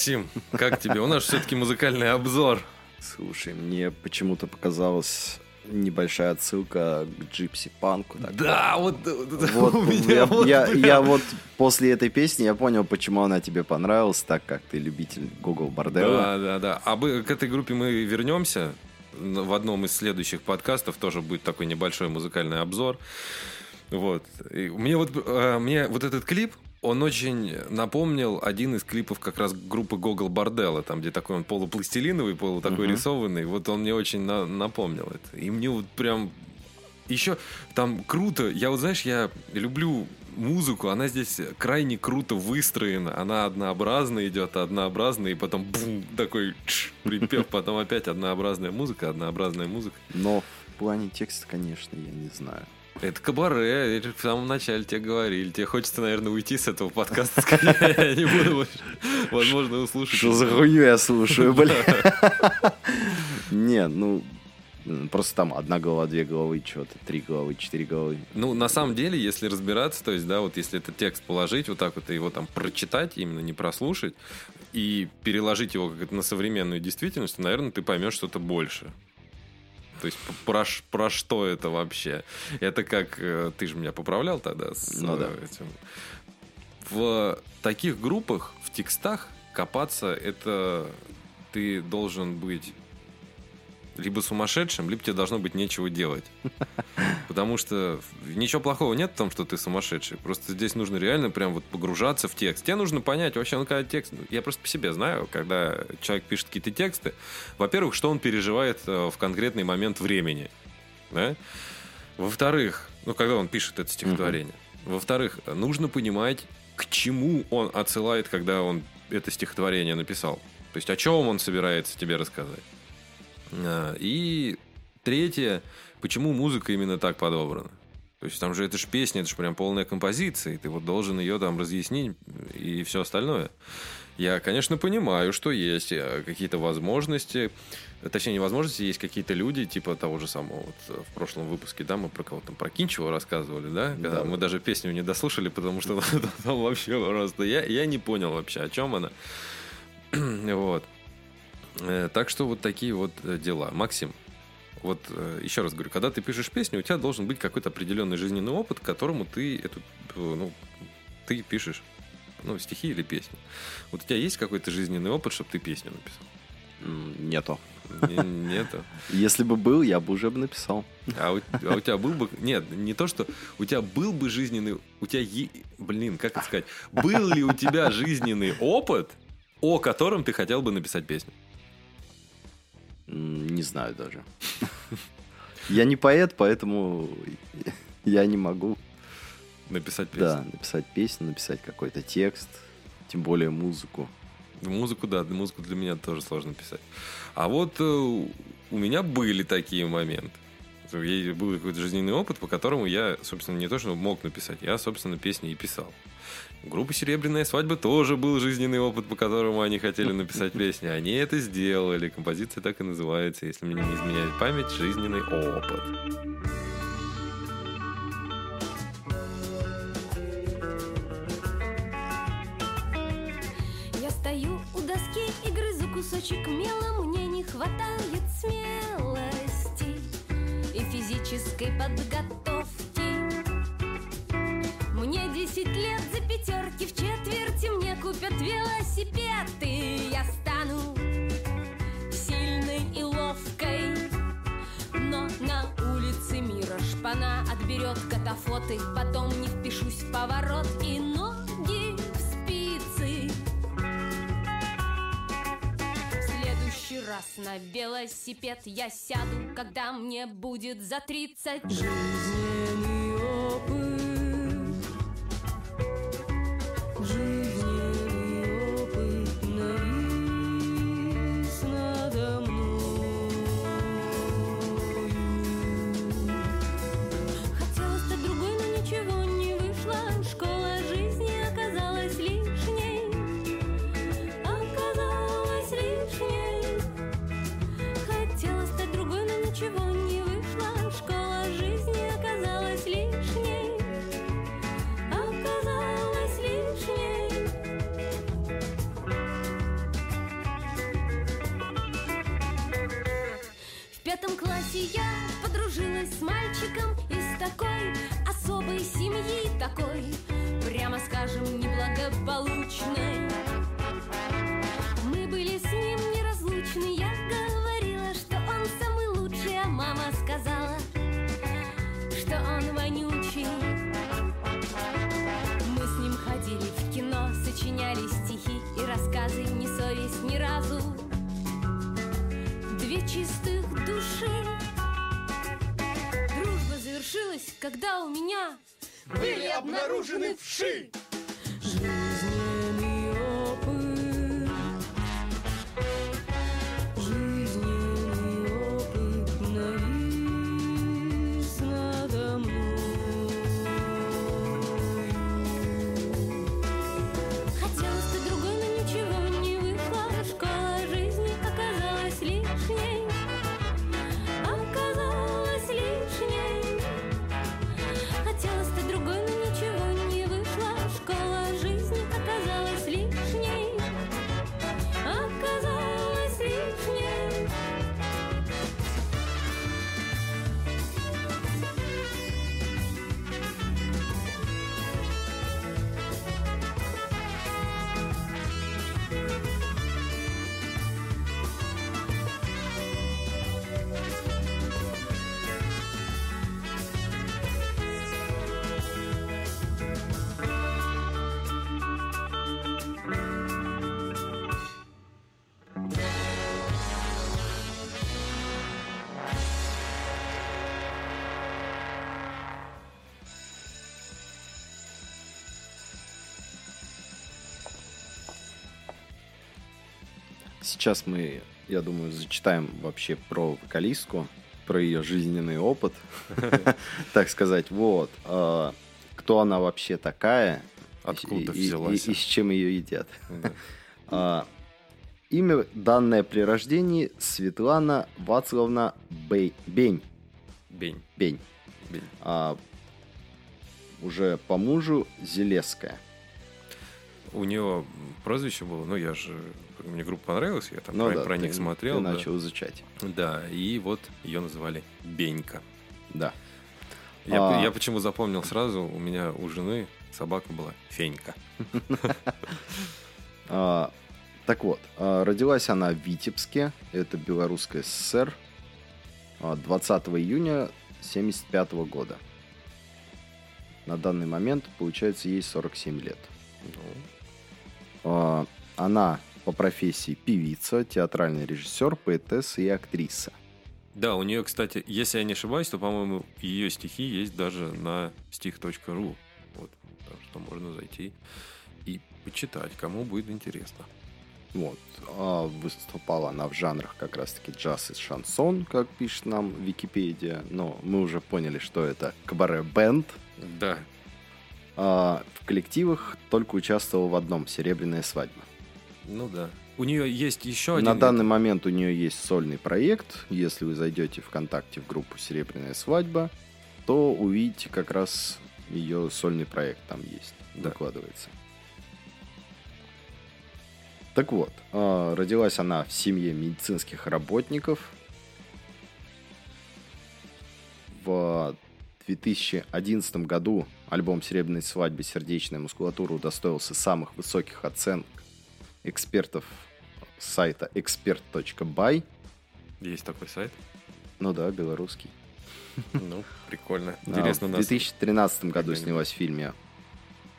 Максим, 0.01 0.27
как 0.53 0.79
тебе? 0.79 0.99
У 0.99 1.05
нас 1.05 1.23
все-таки 1.25 1.55
музыкальный 1.55 2.11
обзор. 2.11 2.59
Слушай, 2.99 3.53
мне 3.53 3.91
почему-то 3.91 4.47
показалось 4.47 5.37
Небольшая 5.65 6.31
отсылка 6.31 7.05
к 7.19 7.31
джипси 7.31 7.71
панку. 7.79 8.17
Да, 8.33 8.77
вот, 8.79 8.95
Вот, 9.05 9.75
у 9.75 9.81
меня 9.83 10.15
я, 10.15 10.25
вот 10.25 10.47
я- 10.47 10.65
прям- 10.65 10.83
я 10.83 11.01
вот 11.01 11.21
после 11.55 11.91
этой 11.91 12.09
песни 12.09 12.45
я 12.45 12.55
понял, 12.55 12.83
почему 12.83 13.21
она 13.21 13.41
тебе 13.41 13.63
понравилась, 13.63 14.23
так 14.23 14.41
как 14.43 14.63
ты 14.71 14.79
любитель 14.79 15.29
Google 15.39 15.67
Борделла. 15.67 16.17
Да, 16.17 16.37
да, 16.39 16.59
да. 16.59 16.81
А 16.83 16.95
мы- 16.95 17.21
к 17.21 17.29
этой 17.29 17.47
группе 17.47 17.75
мы 17.75 17.91
вернемся. 18.03 18.73
В 19.13 19.53
одном 19.53 19.85
из 19.85 19.91
следующих 19.95 20.41
подкастов 20.41 20.97
тоже 20.97 21.21
будет 21.21 21.43
такой 21.43 21.67
небольшой 21.67 22.09
музыкальный 22.09 22.59
обзор. 22.59 22.97
Вот. 23.91 24.23
И 24.49 24.67
мне 24.69 24.97
вот, 24.97 25.11
э, 25.13 25.59
мне 25.59 25.87
вот 25.87 26.03
этот 26.03 26.25
клип, 26.25 26.53
он 26.81 27.03
очень 27.03 27.55
напомнил 27.69 28.39
один 28.41 28.75
из 28.75 28.83
клипов 28.83 29.19
как 29.19 29.37
раз 29.37 29.53
группы 29.53 29.97
Гогол 29.97 30.29
Борделла, 30.29 30.81
там, 30.81 30.99
где 30.99 31.11
такой 31.11 31.37
он 31.37 31.43
полупластилиновый, 31.43 32.35
полу 32.35 32.59
такой 32.59 32.87
Мгм. 32.87 32.95
рисованный. 32.95 33.45
Вот 33.45 33.69
он 33.69 33.81
мне 33.81 33.93
очень 33.93 34.21
на- 34.21 34.47
напомнил 34.47 35.05
это. 35.05 35.37
И 35.37 35.51
мне 35.51 35.69
вот 35.69 35.85
прям 35.95 36.31
еще 37.07 37.37
там 37.75 38.03
круто. 38.03 38.49
Я 38.49 38.71
вот, 38.71 38.79
знаешь, 38.79 39.01
я 39.03 39.29
люблю 39.53 40.07
музыку, 40.35 40.87
она 40.89 41.07
здесь 41.07 41.39
крайне 41.59 41.99
круто 41.99 42.33
выстроена. 42.33 43.15
Она 43.15 43.45
однообразно 43.45 44.27
идет, 44.27 44.57
однообразно, 44.57 45.27
и 45.27 45.35
потом 45.35 45.63
бум, 45.65 46.03
такой 46.17 46.55
чш, 46.65 46.93
припев, 47.03 47.45
потом 47.47 47.77
опять 47.77 48.07
однообразная 48.07 48.71
музыка, 48.71 49.09
однообразная 49.09 49.67
музыка. 49.67 49.95
Но 50.15 50.41
в 50.67 50.73
плане 50.79 51.09
текста, 51.09 51.45
конечно, 51.47 51.95
я 51.95 52.09
не 52.11 52.29
знаю. 52.29 52.65
Это 52.99 53.21
кабаре, 53.21 53.95
я 53.95 54.01
же 54.01 54.13
в 54.13 54.21
самом 54.21 54.47
начале 54.47 54.83
тебе 54.83 54.99
говорили. 54.99 55.49
Тебе 55.49 55.65
хочется, 55.65 56.01
наверное, 56.01 56.31
уйти 56.31 56.57
с 56.57 56.67
этого 56.67 56.89
подкаста. 56.89 57.41
Я 57.97 58.15
не 58.15 58.25
буду 58.25 58.55
больше, 58.55 58.79
возможно, 59.31 59.77
услышать. 59.77 60.19
Что 60.19 60.33
за 60.33 60.47
хуйню 60.47 60.83
я 60.83 60.97
слушаю, 60.97 61.53
бля? 61.55 61.73
Не, 63.49 63.87
ну, 63.87 64.21
просто 65.09 65.35
там 65.35 65.53
одна 65.53 65.79
голова, 65.79 66.05
две 66.05 66.25
головы, 66.25 66.61
что-то, 66.65 66.93
три 67.05 67.21
головы, 67.21 67.55
четыре 67.55 67.85
головы. 67.85 68.17
Ну, 68.33 68.53
на 68.53 68.67
самом 68.67 68.93
деле, 68.93 69.17
если 69.19 69.47
разбираться, 69.47 70.03
то 70.03 70.11
есть, 70.11 70.27
да, 70.27 70.41
вот 70.41 70.57
если 70.57 70.79
этот 70.79 70.97
текст 70.97 71.23
положить, 71.23 71.69
вот 71.69 71.77
так 71.77 71.95
вот 71.95 72.09
и 72.09 72.13
его 72.13 72.29
там 72.29 72.47
прочитать, 72.53 73.13
именно 73.15 73.39
не 73.39 73.53
прослушать, 73.53 74.13
и 74.73 75.07
переложить 75.23 75.73
его 75.73 75.89
как 75.89 76.11
на 76.11 76.21
современную 76.21 76.79
действительность, 76.79 77.37
то, 77.37 77.41
наверное, 77.41 77.71
ты 77.71 77.81
поймешь 77.81 78.13
что-то 78.13 78.39
больше. 78.39 78.91
То 80.01 80.07
есть 80.07 80.17
про, 80.45 80.65
про 80.89 81.09
что 81.09 81.45
это 81.45 81.69
вообще? 81.69 82.23
Это 82.59 82.83
как... 82.83 83.19
э, 83.19 83.51
Ты 83.57 83.67
же 83.67 83.75
меня 83.75 83.91
поправлял 83.91 84.39
тогда 84.39 84.73
с 84.73 84.99
Ну 84.99 85.15
да. 85.15 85.27
э, 85.29 85.45
этим. 85.45 85.67
В 86.89 87.39
таких 87.61 88.01
группах, 88.01 88.53
в 88.63 88.71
текстах 88.71 89.27
копаться, 89.53 90.13
это 90.13 90.87
ты 91.51 91.81
должен 91.81 92.37
быть 92.37 92.73
либо 93.97 94.21
сумасшедшим, 94.21 94.89
либо 94.89 95.03
тебе 95.03 95.13
должно 95.13 95.39
быть 95.39 95.55
нечего 95.55 95.89
делать. 95.89 96.23
Потому 97.27 97.57
что 97.57 97.99
ничего 98.25 98.61
плохого 98.61 98.93
нет 98.93 99.11
в 99.11 99.17
том, 99.17 99.31
что 99.31 99.45
ты 99.45 99.57
сумасшедший. 99.57 100.17
Просто 100.17 100.53
здесь 100.53 100.75
нужно 100.75 100.97
реально 100.97 101.29
прям 101.29 101.53
вот 101.53 101.63
погружаться 101.65 102.27
в 102.27 102.35
текст. 102.35 102.63
Тебе 102.63 102.75
нужно 102.75 103.01
понять 103.01 103.35
вообще, 103.35 103.57
ну 103.57 103.65
когда 103.65 103.83
текст... 103.83 104.13
Я 104.29 104.41
просто 104.41 104.61
по 104.61 104.67
себе 104.67 104.93
знаю, 104.93 105.27
когда 105.31 105.79
человек 106.01 106.23
пишет 106.25 106.47
какие-то 106.47 106.71
тексты, 106.71 107.13
во-первых, 107.57 107.93
что 107.93 108.09
он 108.09 108.19
переживает 108.19 108.79
э, 108.87 109.09
в 109.11 109.17
конкретный 109.17 109.63
момент 109.63 109.99
времени. 109.99 110.49
Да? 111.11 111.35
Во-вторых, 112.17 112.89
ну 113.05 113.13
когда 113.13 113.35
он 113.35 113.47
пишет 113.47 113.79
это 113.79 113.91
стихотворение. 113.91 114.53
Во-вторых, 114.85 115.39
нужно 115.45 115.87
понимать, 115.87 116.45
к 116.75 116.89
чему 116.89 117.45
он 117.49 117.69
отсылает, 117.73 118.27
когда 118.27 118.61
он 118.61 118.83
это 119.09 119.29
стихотворение 119.29 119.95
написал. 119.95 120.35
То 120.73 120.77
есть 120.77 120.89
о 120.89 120.95
чем 120.95 121.27
он 121.27 121.39
собирается 121.39 121.97
тебе 121.97 122.15
рассказать. 122.15 122.63
А, 123.51 123.95
И 123.99 124.57
третье, 125.03 125.61
почему 126.01 126.33
музыка 126.33 126.73
именно 126.73 126.97
так 126.97 127.17
подобрана. 127.17 127.69
То 128.19 128.27
есть 128.27 128.39
там 128.39 128.53
же 128.53 128.63
это 128.65 128.77
же 128.77 128.85
песня, 128.87 129.21
это 129.21 129.29
же 129.31 129.35
прям 129.35 129.55
полная 129.55 129.83
композиция, 129.83 130.53
и 130.53 130.57
ты 130.57 130.69
вот 130.69 130.85
должен 130.85 131.19
ее 131.19 131.39
там 131.39 131.57
разъяснить 131.59 132.15
и 132.53 132.83
все 132.83 133.01
остальное. 133.01 133.49
Я, 134.17 134.39
конечно, 134.39 134.77
понимаю, 134.77 135.33
что 135.33 135.49
есть 135.49 135.91
э, 135.91 136.21
какие-то 136.23 136.59
возможности, 136.59 137.49
точнее, 138.11 138.33
не 138.33 138.39
возможности, 138.39 138.83
есть 138.83 138.99
какие-то 138.99 139.33
люди, 139.33 139.65
типа 139.65 139.95
того 139.95 140.19
же 140.19 140.27
самого, 140.27 140.57
вот 140.57 140.75
э, 140.89 141.01
в 141.09 141.13
прошлом 141.15 141.47
выпуске, 141.47 141.83
да, 141.83 141.97
мы 141.97 142.09
про 142.09 142.21
кого-то 142.21 142.47
там, 142.47 142.55
про 142.55 142.69
Кинчева 142.69 143.09
рассказывали, 143.09 143.73
да, 143.73 143.93
когда 143.93 144.19
Да. 144.19 144.23
мы 144.25 144.37
даже 144.37 144.59
песню 144.59 144.91
не 144.91 145.01
дослушали, 145.01 145.49
потому 145.49 145.81
что 145.81 145.99
там 146.43 146.61
вообще 146.61 147.03
просто, 147.03 147.43
я, 147.43 147.63
я 147.63 147.87
не 147.87 147.97
понял 147.97 148.31
вообще, 148.33 148.59
о 148.59 148.69
чем 148.69 148.93
она. 148.93 149.11
Вот. 150.11 150.83
Э, 151.79 152.09
Так 152.13 152.29
что 152.29 152.47
вот 152.47 152.61
такие 152.61 152.93
вот 152.93 153.11
э, 153.23 153.37
дела. 153.37 153.69
Максим, 153.71 154.13
вот 154.81 154.99
э, 155.09 155.39
еще 155.43 155.61
раз 155.61 155.73
говорю, 155.73 155.89
когда 155.89 156.11
ты 156.11 156.21
пишешь 156.21 156.49
песню, 156.51 156.79
у 156.79 156.81
тебя 156.81 156.97
должен 156.97 157.25
быть 157.27 157.39
какой-то 157.39 157.69
определенный 157.69 158.17
жизненный 158.17 158.51
опыт, 158.51 158.79
к 158.79 158.83
которому 158.83 159.25
ты 159.25 159.57
эту, 159.57 159.81
ну, 160.15 160.51
ты 161.27 161.41
пишешь, 161.43 161.81
ну, 162.43 162.57
стихи 162.59 162.89
или 162.89 163.03
песни. 163.03 163.37
Вот 163.91 164.01
у 164.03 164.05
тебя 164.05 164.17
есть 164.17 164.37
какой-то 164.37 164.71
жизненный 164.71 165.09
опыт, 165.11 165.33
чтобы 165.33 165.49
ты 165.51 165.59
песню 165.59 165.91
написал? 165.91 166.25
Нету. 167.19 167.59
Не- 168.09 168.25
Нету. 168.55 168.83
Если 169.09 169.43
бы 169.43 169.55
был, 169.55 169.81
я 169.83 169.99
бы 169.99 170.13
уже 170.13 170.31
бы 170.31 170.39
написал. 170.39 170.83
А 171.19 171.33
у, 171.33 171.41
а 171.67 171.75
у 171.75 171.79
тебя 171.79 171.97
был 171.97 172.11
бы... 172.13 172.29
Нет, 172.39 172.69
не 172.71 172.93
то, 172.93 173.05
что... 173.07 173.27
У 173.59 173.65
тебя 173.65 173.81
был 173.81 174.13
бы 174.13 174.29
жизненный... 174.29 174.77
У 174.99 175.05
тебя... 175.07 175.21
е- 175.21 175.49
Блин, 175.77 176.17
как 176.17 176.31
это 176.37 176.41
сказать? 176.45 176.65
Был 176.91 177.27
ли 177.27 177.43
у 177.43 177.53
тебя 177.53 177.91
жизненный 177.91 178.55
опыт, 178.59 179.11
о 179.59 179.77
котором 179.77 180.23
ты 180.23 180.33
хотел 180.33 180.61
бы 180.63 180.71
написать 180.71 181.05
песню? 181.05 181.31
Не 183.11 183.61
знаю 183.61 183.93
даже. 183.93 184.23
Я 185.69 185.85
не 185.85 185.95
поэт, 185.95 186.35
поэтому 186.37 187.09
я 188.05 188.25
не 188.25 188.37
могу 188.37 188.77
Написать 189.69 190.09
песню? 190.09 190.25
да, 190.25 190.43
написать 190.51 190.85
песню, 190.93 191.27
написать 191.27 191.61
какой-то 191.61 192.01
текст, 192.01 192.49
тем 193.07 193.21
более 193.21 193.49
музыку. 193.51 194.09
Музыку, 194.63 195.07
да, 195.07 195.23
музыку 195.23 195.61
для 195.61 195.75
меня 195.75 195.95
тоже 195.95 196.21
сложно 196.21 196.53
писать. 196.53 196.81
А 197.35 197.47
вот 197.47 197.75
э, 197.79 197.83
у 197.83 198.77
меня 198.77 199.01
были 199.01 199.43
такие 199.43 199.85
моменты. 199.87 200.31
Я- 200.93 201.33
Был 201.33 201.53
какой-то 201.53 201.79
жизненный 201.79 202.13
опыт, 202.13 202.37
по 202.37 202.47
которому 202.47 202.85
я, 202.85 203.17
собственно, 203.21 203.57
не 203.57 203.67
то, 203.67 203.79
что 203.79 203.95
мог 203.95 204.23
написать, 204.23 204.59
я, 204.61 204.77
собственно, 204.77 205.17
песни 205.17 205.51
и 205.51 205.55
писал. 205.55 205.91
У 206.63 206.69
группы 206.69 206.93
«Серебряная 206.93 207.43
свадьба» 207.43 207.75
тоже 207.75 208.17
был 208.17 208.39
жизненный 208.39 208.79
опыт, 208.79 209.05
по 209.05 209.15
которому 209.15 209.61
они 209.61 209.79
хотели 209.79 210.11
написать 210.11 210.53
песни. 210.53 210.87
Они 210.87 211.11
это 211.13 211.39
сделали. 211.39 212.09
Композиция 212.09 212.61
так 212.61 212.79
и 212.81 212.83
называется, 212.83 213.45
если 213.47 213.65
мне 213.65 213.81
не 213.81 213.95
изменяет 213.95 214.37
память, 214.39 214.69
«Жизненный 214.69 215.21
опыт». 215.23 215.81
Я 224.01 224.09
стою 224.09 224.59
у 224.73 224.79
доски 224.81 225.31
и 225.45 225.51
грызу 225.51 225.87
кусочек 225.93 226.47
мела 226.47 227.03
Мне 227.03 227.27
не 227.27 227.43
хватает 227.43 228.01
и 228.13 228.19
физической 231.31 231.71
подготовки. 231.79 233.01
Мне 234.93 235.29
10 235.33 235.67
лет 235.67 236.01
за 236.13 236.21
пятерки 236.27 236.85
в 236.85 236.93
четверти 236.93 237.69
Мне 237.69 237.95
купят 237.95 238.33
велосипед 238.33 239.49
и 239.61 240.09
я 240.11 240.25
стану 240.25 240.95
сильной 242.11 242.81
и 242.93 243.03
ловкой 243.03 244.09
но 244.93 245.29
на 245.39 245.65
улице 245.95 246.41
мира 246.41 246.77
шпана 246.79 247.43
отберет 247.51 247.97
катафоты. 248.09 248.77
Потом 248.95 249.29
не 249.41 249.47
впишусь 249.47 250.03
в 250.03 250.11
поворот 250.11 250.67
и 250.83 250.99
ноги 250.99 251.95
раз 257.11 257.25
на 257.37 257.57
велосипед 257.57 258.59
я 258.65 258.89
сяду 258.89 259.53
Когда 259.55 259.91
мне 259.91 260.25
будет 260.25 260.81
за 260.81 261.01
30 261.01 261.69
Жизненный 261.69 262.40
пятом 304.11 304.35
классе 304.35 304.89
я 304.93 305.05
под 305.41 305.51
Познакомилась 306.01 306.17
с 306.17 306.21
мальчиком 306.21 306.91
из 307.09 307.39
такой 307.39 307.93
особой 308.27 308.79
семьи, 308.79 309.49
такой, 309.59 310.15
прямо 310.65 310.97
скажем, 310.99 311.43
неблагополучной. 311.59 313.29
Мы 315.05 315.27
были 315.27 315.57
с 315.57 315.63
ним 315.65 315.99
неразлучны, 316.15 316.95
я 316.97 317.11
говорила, 317.29 318.13
что 318.13 318.37
он 318.37 318.65
самый 318.81 319.07
лучший, 319.07 319.59
а 319.59 319.67
мама 319.67 320.03
сказала, 320.23 320.77
что 322.17 322.35
он 322.35 322.73
вонючий. 322.73 323.47
Мы 325.67 325.85
с 325.85 325.99
ним 325.99 326.15
ходили 326.17 326.69
в 326.77 326.93
кино, 326.93 327.29
сочиняли 327.45 328.07
стихи 328.07 328.59
и 328.77 328.85
рассказы, 328.85 329.43
ни 329.43 329.67
совесть 329.67 330.23
ни 330.23 330.37
разу. 330.37 330.81
Две 332.79 333.01
чистых 333.07 333.60
души. 333.85 334.29
Дружба 336.35 336.77
завершилась, 336.77 337.53
когда 337.59 338.03
у 338.03 338.09
меня 338.09 338.57
были 339.05 339.47
обнаружены 339.47 340.35
вши. 340.35 340.89
Жизненный 341.61 342.10
Сейчас 420.61 421.07
мы, 421.07 421.41
я 421.67 421.81
думаю, 421.81 422.11
зачитаем 422.11 422.69
вообще 422.81 423.15
про 423.15 423.57
вокалистку, 423.61 424.27
про 424.67 424.81
ее 424.81 425.03
жизненный 425.03 425.57
опыт, 425.57 425.93
так 427.13 427.29
сказать. 427.29 427.71
Вот. 427.71 428.09
а, 428.25 428.73
Кто 429.15 429.39
она 429.39 429.59
вообще 429.59 429.97
такая? 429.97 430.61
Откуда 431.03 431.51
взялась? 431.51 432.07
И, 432.07 432.13
с 432.13 432.17
чем 432.17 432.49
ее 432.51 432.77
едят. 432.77 433.07
А, 434.13 434.45
Имя, 435.29 435.65
данное 435.73 436.23
при 436.23 436.41
рождении, 436.41 437.13
Светлана 437.17 438.09
Вацлавна 438.17 438.93
Бей- 439.09 439.53
Бень. 439.65 440.01
Бень. 440.69 441.01
Бень. 441.15 441.39
Бень. 441.89 442.01
А, 442.19 442.57
уже 444.01 444.37
по 444.49 444.57
мужу 444.57 445.07
Зелеская. 445.21 445.97
У 447.33 447.43
нее 447.43 447.85
прозвище 448.23 448.65
было, 448.65 448.83
ну 448.85 448.95
я 448.95 449.13
же, 449.13 449.37
мне 449.85 450.03
группа 450.03 450.25
понравилась, 450.27 450.69
я 450.71 450.79
там 450.81 450.97
Ну 450.97 451.07
про, 451.07 451.15
да, 451.15 451.23
про 451.23 451.35
ты- 451.37 451.41
них 451.43 451.53
смотрел. 451.53 451.97
Ты 451.99 452.03
да. 452.03 452.11
начал 452.13 452.37
изучать. 452.37 452.83
Да, 453.01 453.43
и 453.49 453.79
вот 453.79 453.99
ее 454.23 454.39
называли 454.41 454.83
Бенька. 455.03 455.61
Да. 456.13 456.33
Я, 457.25 457.59
А. 457.59 457.61
я 457.61 457.71
почему 457.71 457.99
запомнил 457.99 458.43
сразу, 458.43 458.81
у 458.83 458.99
меня 458.99 459.31
у 459.31 459.47
жены 459.49 459.87
собака 460.11 460.51
была 460.51 460.73
Фенька. 460.89 461.33
А, 463.53 463.91
так 464.45 464.63
вот, 464.63 464.79
а, 464.97 465.23
родилась 465.25 465.69
она 465.69 465.91
в 465.91 465.95
Витебске, 465.95 466.71
это 466.93 467.17
Белорусская 467.17 467.83
ССР, 467.83 468.33
а, 469.41 469.55
20 469.55 470.07
июня 470.17 470.69
75 471.01 471.85
года. 471.85 472.17
На 473.87 473.97
данный 473.97 474.25
момент, 474.27 474.65
получается, 474.77 475.27
ей 475.27 475.41
47 475.41 475.99
лет. 475.99 476.17
Ну, 476.63 476.81
А, 476.81 477.10
Она 478.03 479.19
по 479.45 479.51
профессии 479.51 480.13
певица, 480.13 480.83
театральный 480.83 481.45
режиссер, 481.45 481.95
поэтесса 481.95 482.61
и 482.61 482.67
актриса. 482.67 483.31
Да, 483.95 484.15
у 484.15 484.23
нее, 484.23 484.43
кстати, 484.43 484.83
если 484.87 485.17
я 485.17 485.23
не 485.23 485.33
ошибаюсь, 485.33 485.67
то, 485.69 485.77
по-моему, 485.77 486.25
ее 486.39 486.69
стихи 486.69 487.03
есть 487.03 487.35
даже 487.35 487.71
на 487.73 488.11
стих.ру. 488.31 489.15
Вот, 489.55 489.71
так 490.07 490.17
что 490.29 490.39
можно 490.39 490.73
зайти 490.73 491.11
и 491.85 491.99
почитать, 492.23 492.71
кому 492.77 493.03
будет 493.03 493.29
интересно. 493.29 493.85
Вот. 494.53 494.79
А 495.17 495.47
Выступала 495.47 496.29
она 496.29 496.47
в 496.47 496.53
жанрах 496.53 496.95
как 496.97 497.17
раз-таки 497.17 497.51
джаз 497.51 497.91
и 497.91 497.93
шансон, 497.95 498.65
как 498.65 498.87
пишет 498.87 499.25
нам 499.25 499.53
Википедия. 499.63 500.43
Но 500.49 500.79
мы 500.83 501.01
уже 501.01 501.19
поняли, 501.19 501.57
что 501.57 501.83
это 501.83 502.13
кабаре-бенд. 502.25 503.07
Да, 503.59 503.79
в 504.81 505.45
коллективах 505.45 506.17
только 506.29 506.55
участвовал 506.55 507.07
в 507.09 507.15
одном 507.15 507.47
«Серебряная 507.47 508.01
свадьба». 508.03 508.41
ну 509.05 509.27
да. 509.29 509.49
У 509.77 509.83
нее 509.83 510.11
есть 510.11 510.45
еще 510.45 510.75
один... 510.75 510.85
На 510.85 510.95
данный 510.95 511.23
момент 511.23 511.65
у 511.65 511.69
нее 511.69 511.97
есть 511.97 512.23
сольный 512.23 512.57
проект. 512.57 513.25
Если 513.29 513.65
вы 513.65 513.73
зайдете 513.73 514.21
ВКонтакте 514.21 514.81
в 514.81 514.87
группу 514.87 515.17
«Серебряная 515.17 515.73
свадьба», 515.73 516.29
то 516.85 517.13
увидите 517.13 517.69
как 517.69 517.89
раз 517.91 518.37
ее 518.69 519.09
сольный 519.11 519.45
проект 519.45 519.79
там 519.87 520.01
есть, 520.01 520.33
Да. 520.55 520.69
докладывается. 520.69 521.29
Так 524.13 524.31
вот, 524.31 524.51
а, 524.73 525.15
родилась 525.15 525.57
она 525.57 525.83
в 525.83 525.91
семье 525.91 526.33
медицинских 526.33 527.07
работников. 527.07 527.79
2011 532.15 533.15
году 533.25 533.65
альбом 533.89 534.21
«Серебряной 534.21 534.61
свадьбы. 534.61 535.03
Сердечная 535.03 535.59
мускулатура» 535.59 536.13
удостоился 536.13 536.73
самых 536.73 537.15
высоких 537.15 537.63
оценок 537.63 538.05
экспертов 538.83 539.45
сайта 540.17 540.69
expert.by. 540.75 542.03
Есть 542.81 543.05
такой 543.05 543.27
сайт. 543.27 543.51
Ну 544.19 544.33
да, 544.33 544.49
белорусский. 544.51 545.09
Ну, 545.93 546.23
прикольно. 546.49 546.97
А, 547.05 547.09
Интересно 547.09 547.47
В 547.47 547.51
нас... 547.51 547.67
2013 547.67 548.45
году 548.45 548.75
снялась 548.75 549.09
в 549.09 549.15
фильме 549.15 549.53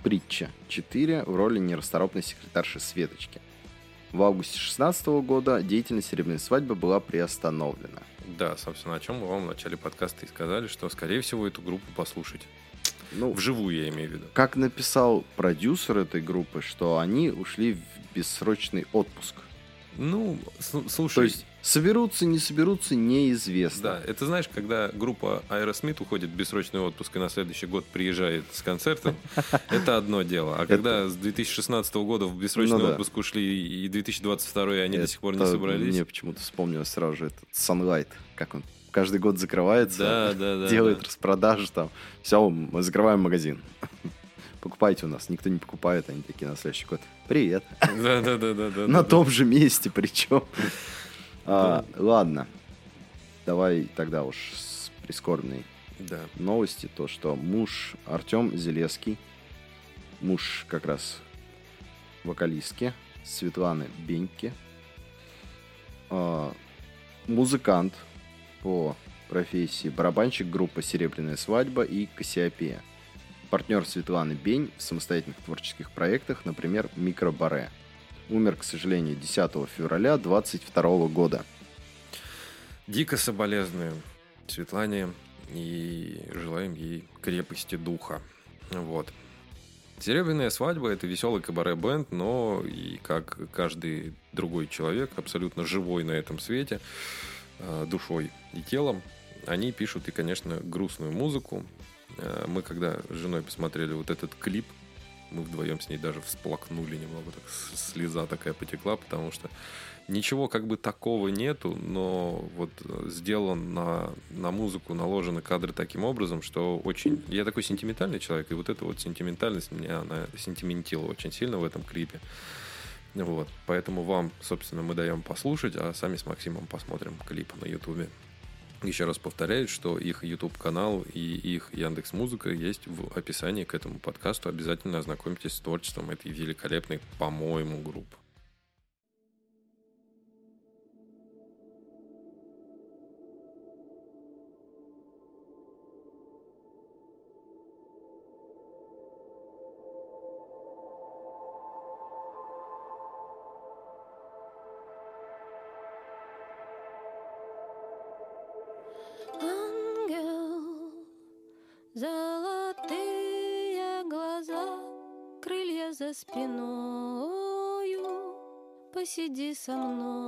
«Притча 0.03 0.51
4» 0.69 1.25
в 1.25 1.35
роли 1.35 1.59
нерасторопной 1.59 2.23
секретарши 2.23 2.81
Светочки. 2.81 3.41
В 4.13 4.23
августе 4.23 4.59
2016 4.59 5.07
года 5.25 5.63
деятельность 5.63 6.09
«Серебряной 6.11 6.39
свадьбы» 6.39 6.75
была 6.75 7.01
приостановлена. 7.01 8.03
Да, 8.39 8.57
собственно, 8.57 8.95
о 8.97 9.01
чем 9.01 9.17
мы 9.19 9.27
вам 9.27 9.45
в 9.45 9.47
начале 9.47 9.77
подкаста 9.77 10.25
и 10.25 10.29
сказали, 10.29 10.67
что, 10.67 10.89
скорее 10.89 11.21
всего, 11.21 11.47
эту 11.47 11.63
группу 11.63 11.85
послушать. 11.95 12.43
Ну, 13.13 13.33
Вживую, 13.33 13.77
я 13.77 13.89
имею 13.91 14.09
в 14.09 14.13
виду. 14.15 14.25
как 14.33 14.57
написал 14.57 15.25
продюсер 15.37 15.99
этой 15.99 16.23
группы, 16.23 16.63
что 16.63 16.99
они 16.99 17.31
ушли 17.31 17.75
в 17.75 18.15
бессрочный 18.15 18.87
отпуск. 18.93 19.35
Ну, 19.97 20.39
слушай... 20.89 21.15
То 21.15 21.23
есть 21.23 21.47
соберутся, 21.63 22.27
не 22.27 22.39
соберутся, 22.39 22.95
неизвестно. 22.95 23.83
Да, 23.83 24.01
это 24.07 24.27
знаешь, 24.27 24.49
когда 24.53 24.89
группа 24.89 25.43
Аэросмит 25.49 26.01
уходит 26.01 26.31
в 26.31 26.35
бессрочный 26.35 26.81
отпуск 26.81 27.17
и 27.17 27.19
на 27.19 27.29
следующий 27.31 27.67
год 27.67 27.85
приезжает 27.87 28.45
с 28.53 28.63
концертом, 28.63 29.17
это 29.71 29.97
одно 29.97 30.23
дело. 30.23 30.57
А 30.59 30.67
когда 30.67 31.09
с 31.09 31.15
2016 31.15 31.95
года 31.95 32.27
в 32.27 32.37
бессрочный 32.37 32.79
Ну 32.79 32.91
отпуск 32.91 33.17
ушли 33.17 33.85
и 33.85 33.89
2022 33.89 34.73
они 34.75 34.99
до 34.99 35.07
сих 35.07 35.21
пор 35.21 35.37
не 35.37 35.47
собрались. 35.47 35.95
Мне 35.95 36.05
почему-то 36.05 36.41
вспомнилось 36.41 36.89
сразу 36.89 37.17
же 37.17 37.27
этот 37.27 37.45
Sunlight, 37.53 38.09
как 38.35 38.55
он 38.55 38.63
каждый 38.91 39.21
год 39.21 39.39
закрывается, 39.39 39.99
Да, 39.99 40.33
да, 40.35 40.57
да. 40.59 40.69
делает 40.69 40.99
да. 40.99 41.05
распродажи 41.07 41.71
там. 41.73 41.91
Все, 42.23 42.49
мы 42.49 42.83
закрываем 42.83 43.21
магазин. 43.21 43.61
Покупайте 44.61 45.07
у 45.07 45.09
нас. 45.09 45.29
Никто 45.29 45.49
не 45.49 45.59
покупает, 45.59 46.09
они 46.09 46.23
такие 46.23 46.49
на 46.49 46.57
следующий 46.57 46.87
год. 46.87 47.01
Привет. 47.27 47.65
Да, 48.03 48.21
да, 48.21 48.37
да. 48.37 48.87
На 48.87 49.03
том 49.03 49.29
же 49.29 49.45
месте 49.45 49.91
причем. 49.91 50.45
А, 51.47 51.85
Ладно. 51.97 52.47
Давай 53.47 53.89
тогда 53.97 54.23
уж 54.25 54.37
с 54.55 54.91
прискорбной 55.07 55.65
Да. 55.99 56.21
новости, 56.37 56.89
то 56.95 57.09
что 57.09 57.35
муж 57.35 57.95
Артем 58.07 58.57
Зелеский, 58.57 59.19
муж 60.21 60.65
как 60.69 60.87
раз 60.87 61.19
вокалистки 62.25 62.93
Светланы 63.25 63.89
Беньки, 63.99 64.53
а, 66.11 66.53
музыкант 67.27 67.95
по 68.63 68.97
профессии, 69.29 69.89
барабанщик 69.89 70.49
группы 70.49 70.83
«Серебряная 70.83 71.37
свадьба» 71.37 71.83
и 71.83 72.07
«Кассиопея». 72.07 72.83
Партнер 73.51 73.85
Светланы 73.87 74.33
Бень 74.35 74.71
в 74.77 74.83
самостоятельных 74.83 75.37
творческих 75.39 75.91
проектах, 75.91 76.45
например, 76.45 76.89
«Микробаре». 76.97 77.71
Умер, 78.33 78.57
к 78.57 78.65
сожалению, 78.65 79.15
10 79.17 79.69
февраля 79.77 80.17
2022 80.17 81.09
года. 81.09 81.45
Дико 82.87 83.19
соболезную 83.19 83.93
Светлане 84.47 85.11
и 85.51 86.19
желаем 86.33 86.73
ей 86.73 87.05
крепости 87.21 87.77
духа. 87.77 88.23
Вот. 88.71 89.13
Серебряная 89.99 90.49
свадьба 90.49 90.89
это 90.89 91.07
веселый 91.07 91.43
кабаре-бенд, 91.43 92.11
но 92.11 92.63
и 92.65 92.99
как 93.03 93.37
каждый 93.53 94.15
другой 94.33 94.67
человек, 94.67 95.11
абсолютно 95.17 95.67
живой 95.67 96.03
на 96.03 96.13
этом 96.13 96.39
свете, 96.39 96.81
э, 97.59 97.87
душой 97.87 98.31
и 98.55 98.63
телом, 98.63 99.03
они 99.47 99.73
пишут 99.73 100.09
и, 100.09 100.11
конечно, 100.11 100.57
грустную 100.57 101.13
музыку. 101.13 101.65
Э, 102.17 102.47
Мы 102.49 102.63
когда 102.63 102.97
с 103.11 103.15
женой 103.15 103.43
посмотрели 103.43 103.93
вот 103.93 104.09
этот 104.09 104.35
клип, 104.35 104.65
мы 105.33 105.43
вдвоем 105.43 105.81
с 105.81 105.89
ней 105.89 105.99
даже 105.99 106.21
всплакнули 106.21 106.97
немного, 106.97 107.31
так 107.33 107.43
слеза 107.75 108.27
такая 108.27 108.53
потекла, 108.53 108.97
потому 108.97 109.33
что 109.33 109.51
ничего 110.09 110.49
как 110.49 110.67
бы 110.67 110.77
такого 110.77 111.29
нету, 111.29 111.77
но 111.81 112.45
вот 112.57 112.71
э, 112.85 113.09
сделан 113.09 113.75
на, 113.75 114.13
на 114.31 114.51
музыку, 114.51 114.95
наложены 114.95 115.41
кадры 115.41 115.73
таким 115.73 116.05
образом, 116.05 116.43
что 116.43 116.79
очень... 116.79 117.23
Я 117.29 117.45
такой 117.45 117.63
сентиментальный 117.63 118.19
человек, 118.19 118.51
и 118.51 118.55
вот 118.55 118.69
эта 118.69 118.85
вот 118.85 119.01
сентиментальность 119.01 119.73
меня, 119.73 120.01
она 120.01 120.27
сентиментила 120.37 121.07
очень 121.07 121.33
сильно 121.33 121.59
в 121.59 121.65
этом 121.65 121.83
клипе. 121.83 122.21
Вот, 123.15 123.49
поэтому 123.67 124.05
вам, 124.05 124.31
собственно, 124.41 124.83
мы 124.83 124.95
даем 124.95 125.23
послушать, 125.23 125.75
а 125.77 125.93
сами 125.93 126.17
с 126.17 126.25
Максимом 126.25 126.67
посмотрим 126.67 127.15
клип 127.27 127.53
на 127.61 127.67
Ютубе. 127.67 128.09
Еще 128.83 129.05
раз 129.05 129.17
повторяю, 129.19 129.69
что 129.69 129.97
их 129.97 130.25
YouTube 130.25 130.59
канал 130.59 131.05
и 131.15 131.21
их 131.21 131.71
Яндекс 131.73 132.13
Музыка 132.13 132.51
есть 132.51 132.87
в 132.87 133.17
описании 133.17 133.63
к 133.63 133.75
этому 133.75 134.01
подкасту. 134.01 134.49
Обязательно 134.49 134.99
ознакомьтесь 134.99 135.53
с 135.53 135.61
творчеством 135.61 136.11
этой 136.11 136.33
великолепной, 136.33 137.01
по-моему, 137.19 137.81
группы. 137.81 138.17
Посиди 169.33 169.55
со 169.55 169.73
мною. 169.73 170.22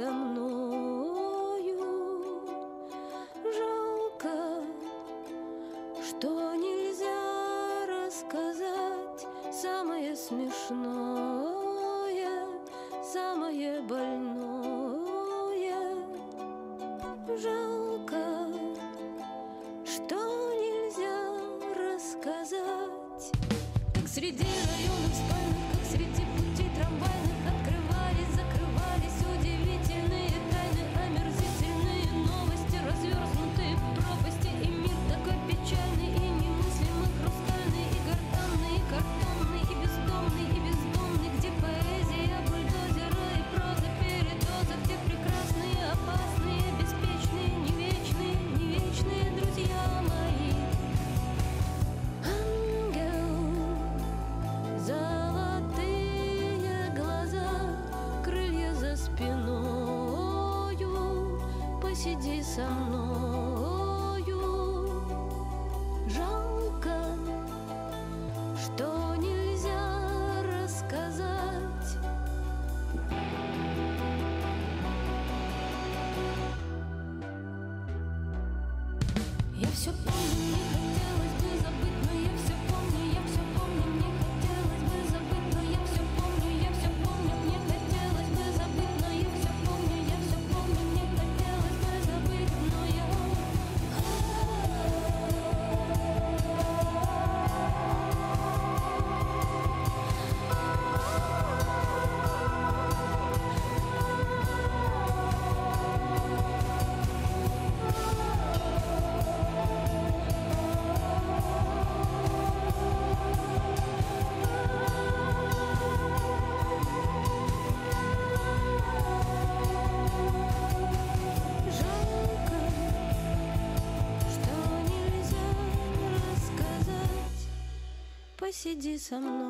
Со 0.00 0.10
мною. 0.10 1.78
Жалко, 3.44 4.62
что 6.02 6.54
нельзя 6.54 7.86
рассказать 7.86 9.26
самое 9.52 10.16
смешное, 10.16 11.28
самое 13.04 13.82
больное. 13.82 14.40
Жалко, 17.36 18.48
что 19.84 20.16
нельзя 20.54 21.36
рассказать. 21.76 23.32
Как 23.94 24.08
среди 24.08 24.44
районов 24.44 25.14
спальных, 25.14 25.72
как 25.72 25.84
среди 25.90 26.19
desperdiçando 62.20 63.09
Посиди 128.70 128.98
со 128.98 129.18
мною. 129.18 129.49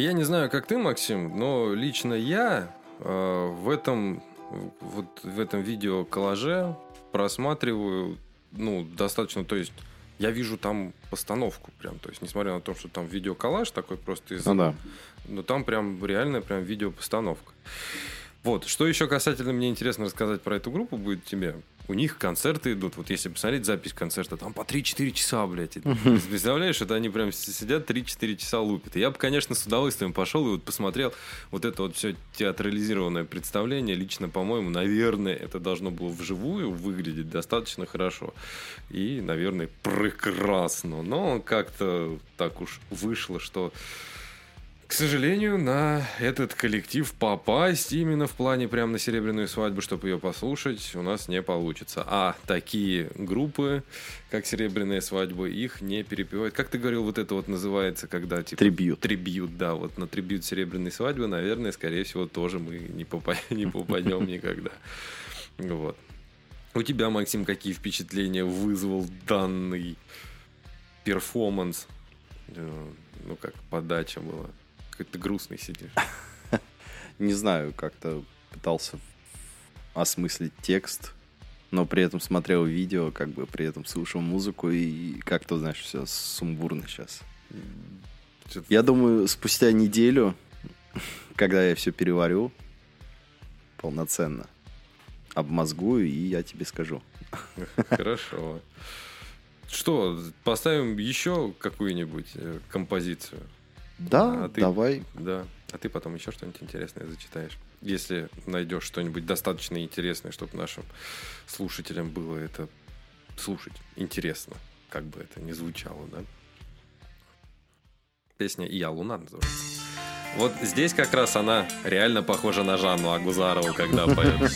Я 0.00 0.14
не 0.14 0.22
знаю, 0.22 0.48
как 0.48 0.66
ты, 0.66 0.78
Максим, 0.78 1.38
но 1.38 1.74
лично 1.74 2.14
я 2.14 2.74
э, 3.00 3.46
в 3.52 3.68
этом 3.68 4.22
вот 4.80 5.20
в 5.22 5.38
этом 5.38 5.60
видео 5.60 6.06
коллаже 6.06 6.74
просматриваю, 7.12 8.16
ну, 8.52 8.82
достаточно, 8.96 9.44
то 9.44 9.56
есть 9.56 9.72
я 10.18 10.30
вижу 10.30 10.56
там 10.56 10.94
постановку 11.10 11.70
прям, 11.78 11.98
то 11.98 12.08
есть 12.08 12.22
несмотря 12.22 12.54
на 12.54 12.62
то, 12.62 12.74
что 12.74 12.88
там 12.88 13.06
видеоколлаж 13.06 13.70
такой 13.72 13.98
просто 13.98 14.36
из... 14.36 14.46
Ну 14.46 14.54
да. 14.54 14.74
Но 15.28 15.42
там 15.42 15.64
прям 15.64 16.02
реальная 16.04 16.40
прям 16.40 16.62
видеопостановка. 16.62 17.52
Вот, 18.42 18.64
что 18.64 18.86
еще 18.86 19.06
касательно 19.06 19.52
мне 19.52 19.68
интересно 19.68 20.06
рассказать 20.06 20.40
про 20.40 20.56
эту 20.56 20.70
группу 20.70 20.96
будет 20.96 21.24
тебе. 21.26 21.56
У 21.90 21.94
них 21.94 22.18
концерты 22.18 22.74
идут, 22.74 22.96
вот 22.96 23.10
если 23.10 23.30
посмотреть 23.30 23.64
запись 23.64 23.92
концерта, 23.92 24.36
там 24.36 24.52
по 24.52 24.60
3-4 24.60 25.10
часа, 25.10 25.44
блядь. 25.48 25.76
Представляешь, 26.30 26.80
это 26.80 26.94
они 26.94 27.08
прям 27.08 27.32
сидят 27.32 27.90
3-4 27.90 28.36
часа 28.36 28.60
лупят. 28.60 28.94
И 28.94 29.00
я 29.00 29.10
бы, 29.10 29.18
конечно, 29.18 29.56
с 29.56 29.66
удовольствием 29.66 30.12
пошел 30.12 30.46
и 30.46 30.50
вот 30.50 30.62
посмотрел 30.62 31.12
вот 31.50 31.64
это 31.64 31.82
вот 31.82 31.96
все 31.96 32.14
театрализированное 32.36 33.24
представление. 33.24 33.96
Лично, 33.96 34.28
по-моему, 34.28 34.70
наверное, 34.70 35.34
это 35.34 35.58
должно 35.58 35.90
было 35.90 36.10
вживую 36.10 36.70
выглядеть 36.70 37.28
достаточно 37.28 37.86
хорошо. 37.86 38.34
И, 38.90 39.20
наверное, 39.20 39.68
прекрасно. 39.82 41.02
Но 41.02 41.40
как-то 41.40 42.20
так 42.36 42.60
уж 42.60 42.78
вышло, 42.90 43.40
что 43.40 43.72
к 44.90 44.92
сожалению, 44.92 45.56
на 45.56 46.04
этот 46.18 46.52
коллектив 46.54 47.08
попасть 47.12 47.92
именно 47.92 48.26
в 48.26 48.32
плане 48.32 48.66
прям 48.66 48.90
на 48.90 48.98
серебряную 48.98 49.46
свадьбу, 49.46 49.82
чтобы 49.82 50.08
ее 50.08 50.18
послушать, 50.18 50.96
у 50.96 51.02
нас 51.02 51.28
не 51.28 51.42
получится. 51.42 52.02
А 52.08 52.34
такие 52.44 53.08
группы, 53.14 53.84
как 54.30 54.46
серебряная 54.46 55.00
свадьба, 55.00 55.48
их 55.48 55.80
не 55.80 56.02
перепевают. 56.02 56.56
Как 56.56 56.70
ты 56.70 56.78
говорил, 56.78 57.04
вот 57.04 57.18
это 57.18 57.36
вот 57.36 57.46
называется, 57.46 58.08
когда 58.08 58.42
типа... 58.42 58.58
Трибьют. 58.58 58.98
Трибьют, 58.98 59.56
да. 59.56 59.74
Вот 59.76 59.96
на 59.96 60.08
трибьют 60.08 60.44
серебряной 60.44 60.90
свадьбы, 60.90 61.28
наверное, 61.28 61.70
скорее 61.70 62.02
всего, 62.02 62.26
тоже 62.26 62.58
мы 62.58 62.80
не, 62.80 63.04
попа- 63.04 63.36
не 63.50 63.66
попадем 63.66 64.26
никогда. 64.26 64.72
Вот. 65.58 65.96
У 66.74 66.82
тебя, 66.82 67.10
Максим, 67.10 67.44
какие 67.44 67.74
впечатления 67.74 68.42
вызвал 68.42 69.06
данный 69.28 69.96
перформанс? 71.04 71.86
Э, 72.48 72.88
Ну, 73.24 73.36
как 73.36 73.54
подача 73.70 74.18
была. 74.18 74.46
Как 75.00 75.08
ты 75.08 75.18
грустный 75.18 75.58
сидишь. 75.58 75.92
Не 77.18 77.32
знаю, 77.32 77.72
как-то 77.72 78.22
пытался 78.50 78.98
осмыслить 79.94 80.52
текст, 80.60 81.14
но 81.70 81.86
при 81.86 82.02
этом 82.02 82.20
смотрел 82.20 82.66
видео, 82.66 83.10
как 83.10 83.30
бы 83.30 83.46
при 83.46 83.64
этом 83.64 83.86
слушал 83.86 84.20
музыку 84.20 84.68
и 84.68 85.18
как-то, 85.20 85.58
знаешь, 85.58 85.80
все 85.80 86.04
сумбурно 86.04 86.86
сейчас. 86.86 87.22
Я 88.68 88.82
думаю, 88.82 89.26
спустя 89.26 89.72
неделю, 89.72 90.36
когда 91.34 91.64
я 91.66 91.74
все 91.74 91.92
переварю 91.92 92.52
полноценно, 93.78 94.46
обмозгую, 95.32 96.08
и 96.08 96.10
я 96.10 96.42
тебе 96.42 96.66
скажу. 96.66 97.02
Хорошо. 97.88 98.60
Что, 99.66 100.22
поставим 100.44 100.98
еще 100.98 101.54
какую-нибудь 101.58 102.32
э, 102.34 102.58
композицию? 102.68 103.40
Да, 104.00 104.44
А 104.44 104.48
ты- 104.48 104.60
давай. 104.60 105.02
Да. 105.14 105.46
А 105.72 105.78
ты 105.78 105.88
потом 105.88 106.14
еще 106.14 106.32
что-нибудь 106.32 106.62
интересное 106.62 107.06
зачитаешь. 107.06 107.56
Если 107.82 108.28
найдешь 108.46 108.82
что-нибудь 108.84 109.24
достаточно 109.26 109.82
интересное, 109.82 110.32
чтобы 110.32 110.56
нашим 110.56 110.84
слушателям 111.46 112.10
было 112.10 112.36
это 112.38 112.68
слушать 113.36 113.74
интересно, 113.96 114.54
как 114.88 115.04
бы 115.04 115.20
это 115.20 115.40
ни 115.40 115.52
звучало, 115.52 116.06
да? 116.08 116.18
Песня 118.36 118.66
«Я 118.66 118.90
луна» 118.90 119.18
называется. 119.18 119.50
Вот 120.36 120.52
здесь 120.62 120.94
как 120.94 121.12
раз 121.12 121.36
она 121.36 121.68
реально 121.84 122.22
похожа 122.22 122.62
на 122.64 122.76
Жанну 122.78 123.12
Агузарову, 123.12 123.74
когда 123.74 124.06
поет. 124.06 124.50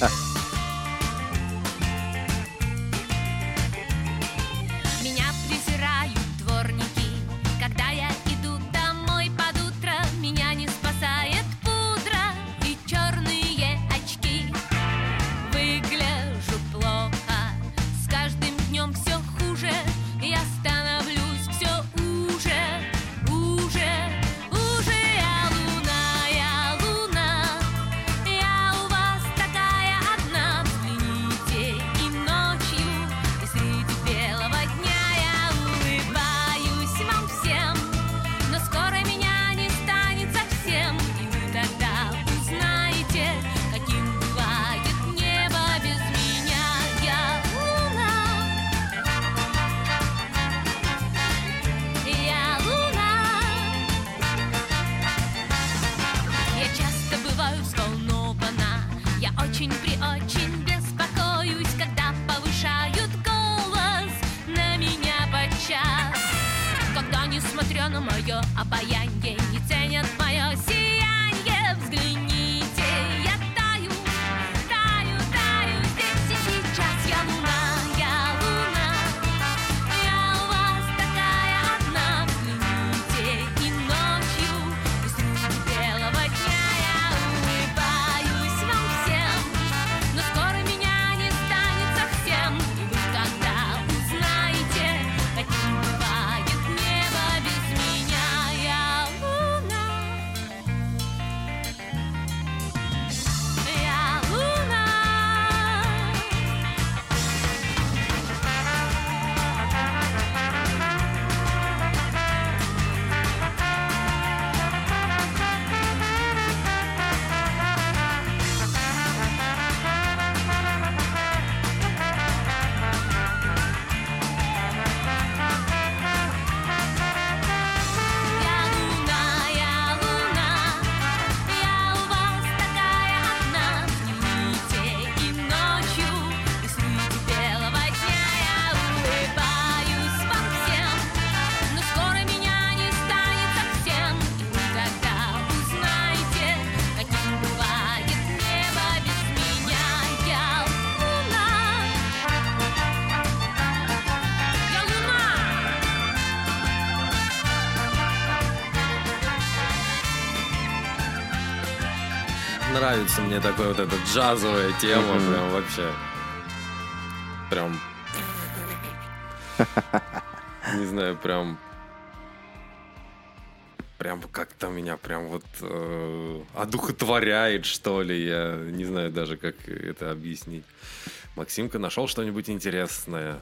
Нравится 162.94 163.22
мне 163.22 163.40
такая 163.40 163.66
вот 163.66 163.80
эта 163.80 163.96
джазовая 164.06 164.72
тема, 164.80 165.14
Мгм. 165.14 165.32
прям 165.32 165.50
вообще. 165.50 165.92
Прям... 167.50 167.80
Не 170.78 170.86
знаю, 170.86 171.16
прям... 171.16 171.58
прям 173.98 174.22
как-то 174.30 174.68
меня 174.68 174.96
прям 174.96 175.26
вот 175.26 175.42
э, 175.60 176.42
одухотворяет, 176.54 177.66
что 177.66 178.00
ли. 178.00 178.26
Я 178.28 178.54
не 178.70 178.84
знаю 178.84 179.10
даже, 179.10 179.36
как 179.38 179.68
это 179.68 180.12
объяснить. 180.12 180.64
Максимка 181.34 181.80
нашел 181.80 182.06
что-нибудь 182.06 182.48
интересное. 182.48 183.40